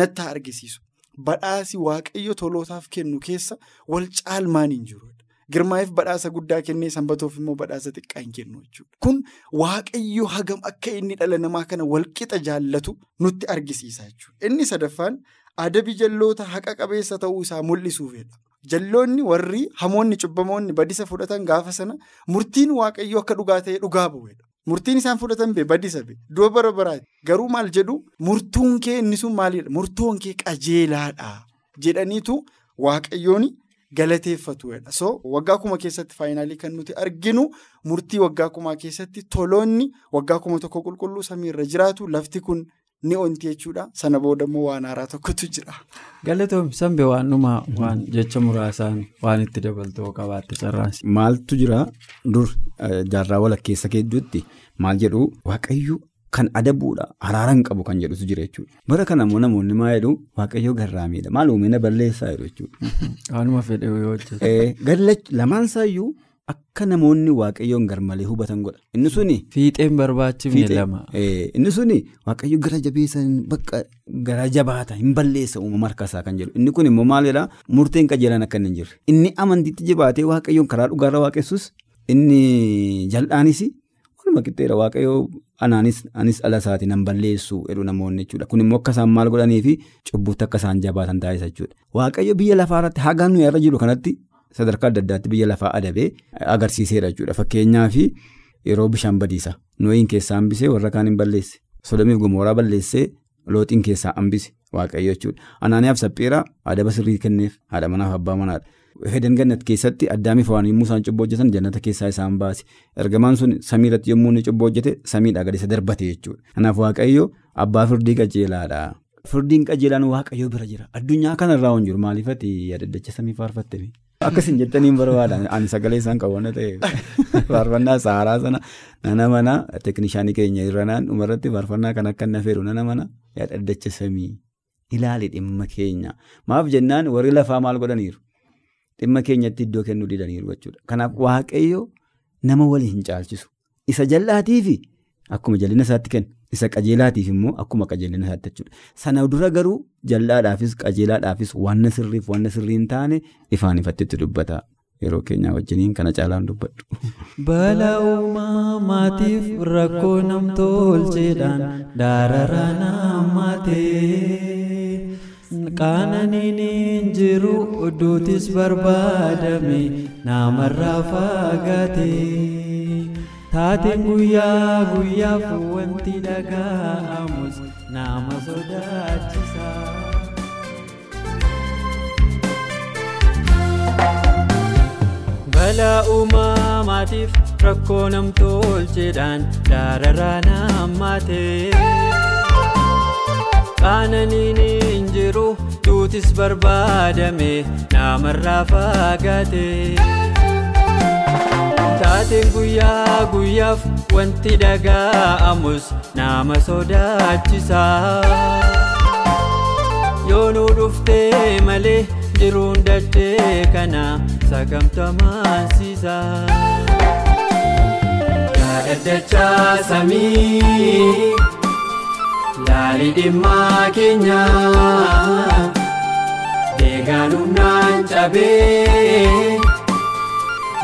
natti 0.00 0.22
argisiisu. 0.32 0.80
Badhaasi 1.26 1.76
waaqayyo 1.86 2.34
tolootaaf 2.40 2.88
kennu 2.96 3.18
keessa 3.26 3.56
wal 3.94 4.06
caalmaan 4.20 4.70
hin 4.76 4.84
jiru. 4.90 5.06
Girmaa'iif 5.54 5.90
badhaasa 5.98 6.30
guddaa 6.36 6.60
kennee 6.68 6.90
sanbatoof 6.94 7.36
immoo 7.40 7.54
badhaasa 7.62 7.90
xiqqaa 7.98 8.22
hin 8.24 8.32
kennu 8.38 8.62
jechuudha. 8.62 8.96
Kun 9.04 9.20
waaqayyo 9.62 10.24
hagam 10.36 10.60
akka 10.70 10.90
inni 11.00 11.14
dhala 11.20 11.38
namaa 11.44 11.64
kana 11.72 11.84
walqixa 11.92 12.38
jaallatu 12.48 12.96
nutti 13.26 13.46
argisiisa 13.54 14.08
jechuudha. 14.08 14.46
Inni 14.50 14.66
sadaffaan 14.72 15.20
adabi 15.66 15.94
jalloota 16.00 16.44
haqa 16.54 16.74
qabeessa 16.80 17.18
ta'uu 17.26 17.42
isaa 17.46 17.62
mul'isuufidha. 17.68 18.34
Jalloonni 18.72 19.22
warri 19.30 19.62
hamoonni 19.84 20.16
cubbamoonni 20.24 20.72
badisa 20.80 21.06
fudhatan 21.12 21.44
gaafa 21.52 21.72
sana 21.78 21.94
murtiin 22.36 22.70
waaqayyoo 22.80 23.20
akka 23.24 23.34
dhugaa 23.40 23.60
ta'e 23.68 23.78
dhugaa 23.84 24.08
bu'edha. 24.14 24.42
Murtiin 24.70 24.98
isaan 25.00 25.18
fudhatan 25.22 25.52
bee 25.56 25.64
badisa 25.72 26.02
bee 26.08 26.16
du'a 26.36 26.48
bara 26.56 26.72
baraati. 26.78 27.04
Garuu 27.30 27.46
maal 27.56 27.68
jedhu 27.76 27.94
murtuun 28.28 28.80
kee 28.86 28.98
inni 29.02 29.16
sun 29.22 29.34
maalidha? 29.40 29.70
Murtoon 29.76 30.18
kee 30.24 30.34
qajeelaadha 30.42 31.30
jedhaniitu 31.86 32.36
waaqayyoon 32.86 33.46
galateeffatuudha. 33.98 34.92
So 34.92 35.20
waggaa 35.34 35.58
kuma 35.58 35.76
keessatti 35.84 36.14
faayinaalii 36.18 36.56
kan 36.62 36.72
nuti 36.76 36.92
arginu 37.04 37.44
murtii 37.84 38.18
waggaa 38.24 38.48
kumaa 38.56 38.76
keessatti 38.82 39.22
toloonni 39.36 39.86
waggaa 40.12 40.38
kuma 40.38 40.58
tokko 40.64 40.82
qulqulluu 40.88 41.22
samiirra 41.30 41.64
jiraatu 41.74 42.08
lafti 42.16 42.40
kun. 42.40 42.66
Ni 43.02 43.16
onti 43.16 43.46
jechuudha. 43.46 43.82
Sana 43.92 44.18
booda 44.20 44.44
immoo 44.48 44.62
waan 44.66 44.84
haaraa 44.88 45.06
tokkotu 45.06 45.46
jira. 45.54 45.74
Galatoom 46.24 46.70
sanbee 46.78 47.04
waan 47.10 47.28
dhumaa 47.30 47.58
waan 47.80 48.00
jecha 48.14 48.40
muraasaan 48.40 49.02
waan 49.22 49.42
itti 49.44 49.60
dabaltoo 49.66 50.12
qabaatte 50.18 50.56
carraasi. 50.60 51.04
Maaltu 51.16 51.56
jira 51.62 51.82
dur 52.34 52.48
jaarraa 53.12 53.40
walakkeessa 53.44 53.88
keedduutti 53.94 54.44
maal 54.78 54.96
jedhu 55.02 55.20
waaqayyo 55.50 55.98
kan 56.36 56.50
adabuudha 56.60 57.06
araaraan 57.28 57.62
qabu 57.68 57.82
kan 57.88 58.00
jedhutu 58.02 58.28
jira 58.30 58.46
jechuudha. 58.46 58.72
Bara 58.88 59.04
kana 59.08 59.24
immoo 59.28 59.40
namoonni 59.44 59.74
maa 59.80 59.94
jedhu 59.96 60.12
waaqayyo 60.38 60.74
garraamiidha 60.80 61.34
maal 61.36 61.50
uumina 61.54 61.78
balleessaa 61.86 62.32
jedhu 62.34 62.48
jechuudha. 62.50 62.92
Waanuma 63.34 63.62
fedhe 63.68 63.86
yoo 63.86 64.14
hojjetu. 64.14 65.26
Lamaansaayyuu 65.40 66.08
akka 66.52 66.86
namoonni 66.90 67.30
waaqayyoon 67.40 67.86
garmalee 67.90 68.26
hubatan 68.32 68.60
godha. 68.66 68.78
Inni 68.94 69.10
suni. 69.14 69.36
Fiixeen 69.54 69.96
barbaachifne 70.00 70.68
lama. 70.74 71.00
Inni 71.14 71.72
suni 71.78 71.96
waaqayyo 72.26 72.58
gara 72.66 72.78
jabeessan 72.84 73.32
bakka 73.54 73.82
gara 74.28 74.46
jabaata 74.58 75.00
hin 75.00 75.14
balleessa 75.18 75.60
uumama 75.64 75.88
harkasaa 75.88 76.22
kan 76.28 76.38
jedhu. 76.42 76.52
Inni 76.58 76.70
kun 76.76 76.86
immoo 76.92 77.08
maalidhaa 77.14 77.48
murteen 77.78 78.12
qajeelaan 78.12 78.46
akka 78.46 78.62
hin 78.62 78.76
jirre. 78.78 79.00
Inni 79.14 79.34
amantiitti 79.46 79.88
jabaatee 79.90 80.28
waaqayyoon 80.34 80.70
karaa 80.74 80.88
dhugaarra 80.92 81.24
waaqessus 81.26 81.72
inni 82.14 83.08
jal'aanis 83.14 83.64
walumaa 84.26 84.42
qixxeera 84.46 84.76
waaqayyoo 84.80 85.18
anaanis 85.64 85.98
anis 86.14 86.38
ala 86.44 86.58
isaatiin 86.62 86.92
hin 86.94 87.04
balleessu 87.04 87.56
jedhu 87.68 87.84
namoonni 87.84 88.24
jechuudha. 88.24 88.46
Kun 88.46 88.60
immoo 88.60 88.78
akka 88.78 88.90
isaan 88.92 89.10
maal 89.10 89.30
godhanii 89.30 89.62
fi 89.62 89.72
cubbuutti 90.10 90.44
akka 90.44 90.58
isaan 90.58 90.80
jabaatan 90.82 91.20
taasisa 91.20 91.46
jechuudha. 91.50 91.74
Waaqayyo 91.94 92.34
biyya 92.34 92.56
lafaarratti 92.56 93.00
hagaan 93.00 93.32
nuyi 93.32 93.46
irra 93.48 93.60
jiru 93.60 93.78
kanatti. 93.78 94.18
Sadarkaa 94.56 94.88
adda 94.90 95.00
addaatti 95.04 95.28
biyya 95.28 95.46
lafaa 95.48 95.70
adabee 95.78 96.08
agarsiiseera 96.54 97.10
jechuudha. 97.10 97.34
Fakkeenyaaf 97.34 97.94
yeroo 98.66 98.88
bishaan 98.88 99.18
badiisa. 99.18 99.54
Nooyin 99.78 100.06
keessaa 100.06 100.36
hambisee 100.40 100.68
warra 100.68 100.90
kaan 100.90 101.06
hin 101.06 101.16
balleesse. 101.16 101.58
Sodomiif 101.84 102.18
gomooraa 102.18 102.54
balleessee 102.54 103.06
looxiin 103.46 103.82
keessaa 103.82 104.12
hambise 104.16 104.52
waaqayyo 104.72 105.12
jechuudha. 105.14 105.42
Anaaniyaaf 105.60 105.98
sapheeraa 105.98 106.44
adaba 106.64 106.90
sirrii 106.90 107.18
kenneef 107.18 107.56
haadha 107.66 107.88
manaaf 107.88 108.14
abbaa 108.18 108.36
manaadha. 108.36 108.66
Hedan 109.12 109.34
gannat 109.36 109.64
keessatti 109.68 110.08
addaamiif 110.14 110.48
waan 110.48 110.66
yommuu 110.66 110.86
isaan 110.88 111.02
cubboo 111.08 111.26
hojjetan 111.26 111.50
jannata 111.52 111.80
keessaa 111.80 112.08
isaan 112.14 112.38
baase. 112.38 112.64
Ergamaan 112.96 113.36
sun 113.36 113.56
samii 113.70 113.90
irratti 113.92 114.14
yommuu 114.14 114.32
inni 114.32 114.42
cubboo 114.50 114.68
hojjete 114.70 114.98
samiidhaa 115.14 115.44
gadi 115.44 115.60
isa 115.62 115.66
darbate 115.72 116.06
jechuudha. 116.12 116.42
Kanaaf 116.54 116.78
waaqayyo 116.84 117.26
abbaa 117.66 117.86
firdii 117.92 118.16
qajeelaadha. 118.22 118.80
Firdiin 119.26 119.64
qajeelaan 119.68 120.06
waaqayyo 120.14 120.48
bira 120.48 120.66
jira. 120.72 120.88
Addunyaa 120.98 121.36
kanarraa 121.36 121.74
hin 121.76 121.86
jiru 121.90 121.98
maaliifati 121.98 122.50
yaadaddacha 122.70 123.12
samii 123.16 123.34
faarfattee? 123.40 123.86
Akkasiin 124.28 124.58
jettaniin 124.62 124.96
barbaada. 125.00 125.38
Ani 125.56 125.68
sagalee 125.68 125.98
isaan 126.02 126.18
qabu 126.22 126.38
waan 126.38 126.52
ta'eef. 126.58 126.80
Faarfannaa 127.52 127.98
saaraa 128.06 128.38
sana 128.44 128.60
nana 129.04 129.28
mana 129.34 129.56
teeknishaanii 129.88 130.36
keenya 130.40 130.68
irranaan 130.70 131.08
dhumarratti 131.10 131.52
faarfannaa 131.56 131.94
kan 131.98 132.12
akka 132.12 132.28
inni 132.30 132.38
affeeru 132.42 132.62
nana 132.68 132.84
mana 132.90 133.08
dhaddacha 133.40 133.92
samii 133.98 134.30
ilaali 134.98 135.32
dhimma 135.34 135.66
keenya. 135.74 136.14
Maaf 136.46 136.70
jennaan 136.76 137.10
warri 137.16 137.34
lafaa 137.38 137.60
maal 137.66 137.82
godhaniiru? 137.82 138.18
Dhimma 139.00 139.22
keenyatti 139.22 139.62
iddoo 139.68 139.82
kennuu 139.88 140.08
didaniiru 140.12 140.52
jechuudha. 140.54 140.80
Kanaaf 140.86 141.18
waaqayyo 141.26 141.82
nama 142.42 142.66
walii 142.72 142.92
hin 142.94 143.02
caalchisu. 143.08 143.48
Isa 143.86 144.06
jal'aatiifi 144.12 144.76
akkuma 145.38 145.58
jal'ina 145.62 145.84
isaatti 145.88 146.10
kenna. 146.14 146.30
Isa 146.52 146.68
qajeelaatiif 146.76 147.28
immoo 147.32 147.52
akkuma 147.64 147.86
qajeelina 147.90 148.26
isaatti 148.26 148.50
jechuudha. 148.50 148.72
Sana 149.02 149.26
dura 149.34 149.50
garuu 149.58 149.76
jal'aadhaafis 150.12 150.76
qajeelaadhaafis 150.84 151.54
wanna 151.66 151.90
sirriif 151.98 152.30
wanna 152.34 152.54
sirrii 152.56 152.78
hin 152.78 152.88
taane 152.94 153.20
ifaan 153.58 153.82
ifatti 153.84 154.08
dubbata. 154.24 154.62
Yeroo 155.04 155.22
keenyaa 155.28 155.52
wajjiniin 155.58 155.94
kana 155.94 156.12
caalaan 156.18 156.46
dubbadhu. 156.48 156.86
Balaa 157.50 157.98
uumamaatiif 158.12 159.50
rakkoo 159.72 160.16
namtolcheedhaan 160.32 161.64
daararaa 162.02 162.72
naammatee 162.80 164.45
qaananiin 165.80 167.06
jiru 167.18 167.56
duutis 168.00 168.46
barbaadame 168.56 169.80
namarraa 170.28 171.00
fagaatee. 171.10 173.08
Taateen 173.52 174.02
guyyaa 174.08 174.84
guyyaaf 174.92 175.46
wanti 175.74 176.14
dhaga'amus 176.26 177.56
nama 177.96 178.36
sodaachisa. 178.46 179.70
Balaa 185.54 186.00
uumamaatiif 186.14 187.32
rakkoo 187.66 188.04
namtolcheedhaan 188.14 189.46
daararaa 189.70 190.38
naammatee. 190.48 191.70
Qaananiin 193.86 194.56
hin 194.58 195.04
jiru 195.14 195.44
duutis 195.86 196.24
barbaadame 196.38 197.50
namarraa 197.92 198.62
fagaatee. 198.70 199.94
Taateen 202.00 202.48
guyyaa 202.54 203.18
guyyaaf 203.34 203.84
wanti 204.16 204.56
dhaga'amus 204.62 205.86
nama 206.18 206.58
sodaachisa. 206.66 207.84
Yoo 210.30 210.48
nu 210.56 210.66
dhuftee 210.80 211.60
malee 211.70 212.00
jiruun 212.40 212.82
dachee 212.90 213.66
kana 213.76 214.04
sagamtamaansiisa. 214.50 216.16
Yaadaddachaa 218.58 219.76
samii 219.88 221.34
laali 222.68 223.08
dhimmaa 223.16 223.90
keenya 223.96 224.40
deegaan 226.78 227.32
humnaan 227.38 228.04
cabee. 228.10 229.60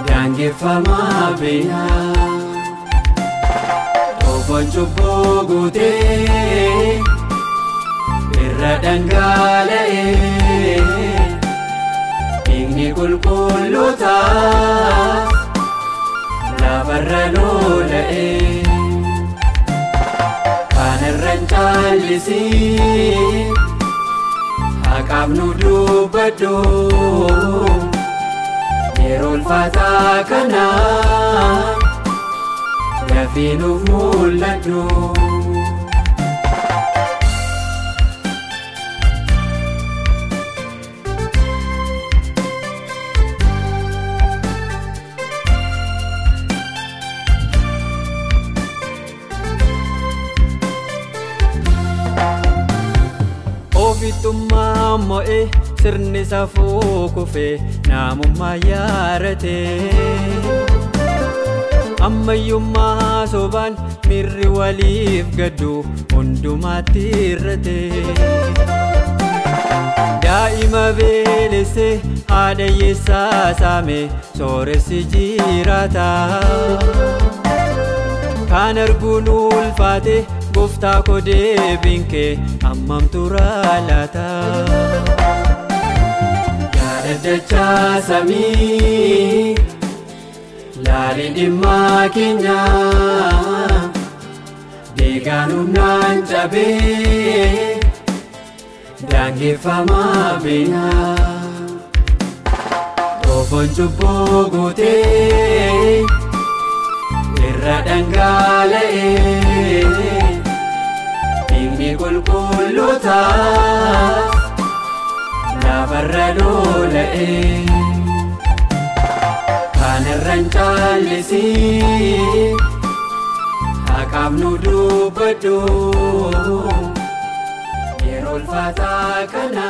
Daangeffamaa 0.07 1.27
beeyaa 1.41 2.31
Ofoon 4.33 4.67
cubbuu 4.75 5.37
guutee 5.49 7.01
irra 8.45 8.73
dhangala'ee 8.85 10.07
dhiigni 12.47 12.89
qulqulluutaa 12.99 14.27
lafarra 16.63 17.23
lola'ee 17.37 18.42
caallisii 21.53 23.47
haqaaf 24.89 25.29
nu 25.39 25.47
dubbadhu. 25.63 26.55
Yeroo 29.05 29.33
ulfaataa 29.37 30.19
kana 30.31 30.65
dafii 33.09 33.53
nuuf 33.61 33.83
mul'adhu. 33.91 34.83
Mo'ee 55.43 55.51
sirni 55.83 56.25
safuu 56.25 57.09
kufee 57.15 57.61
namummaa 57.89 58.55
yaaratee. 58.71 59.91
Ammayyummaa 62.09 63.27
sobaan 63.33 63.77
mirri 64.09 64.49
waliif 64.59 65.33
gaddu 65.41 65.73
hundumaatti 66.13 67.05
irratee. 67.23 68.05
Daa'ima 70.27 70.85
beelessee 71.01 71.93
haadha 72.29 72.69
hiyyeessaa 72.71 73.55
saame 73.63 73.99
sooressi 74.39 75.05
jiraata. 75.15 76.09
Kan 78.53 78.79
arguun 78.87 79.29
ulfaate 79.39 80.17
gooftaa 80.55 81.03
koo 81.07 81.21
deebiin 81.27 82.05
kee 82.13 82.31
hammam 82.63 83.05
turaa 83.13 83.77
laata. 83.89 84.27
Yaadaddachaa 86.77 88.01
samii 88.09 89.55
laali 90.87 91.27
dhimmaa 91.37 92.09
keenya 92.17 92.59
deegaan 94.99 95.51
humnaan 95.57 96.23
cabee 96.31 97.81
daangeffamaa 99.13 100.39
beeyaa. 100.43 101.17
Ofoon 103.37 103.69
cubbuu 103.77 104.43
guutee. 104.51 106.03
irra 107.49 107.77
dhangala'ee 107.87 109.83
qulqulluutaa 112.01 113.29
lafarra 115.65 116.27
lola'ee 116.39 117.65
kanarra 119.79 120.35
hin 120.39 120.49
caallisii 120.57 121.83
haqaaf 123.91 124.33
nu 124.43 124.51
dubbadhu 124.67 125.57
yeroo 128.09 128.35
ulfaataa 128.41 129.21
kana 129.35 129.69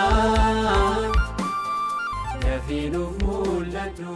dafii 2.43 2.87
nuuf 2.97 3.15
mul'adhu. 3.27 4.15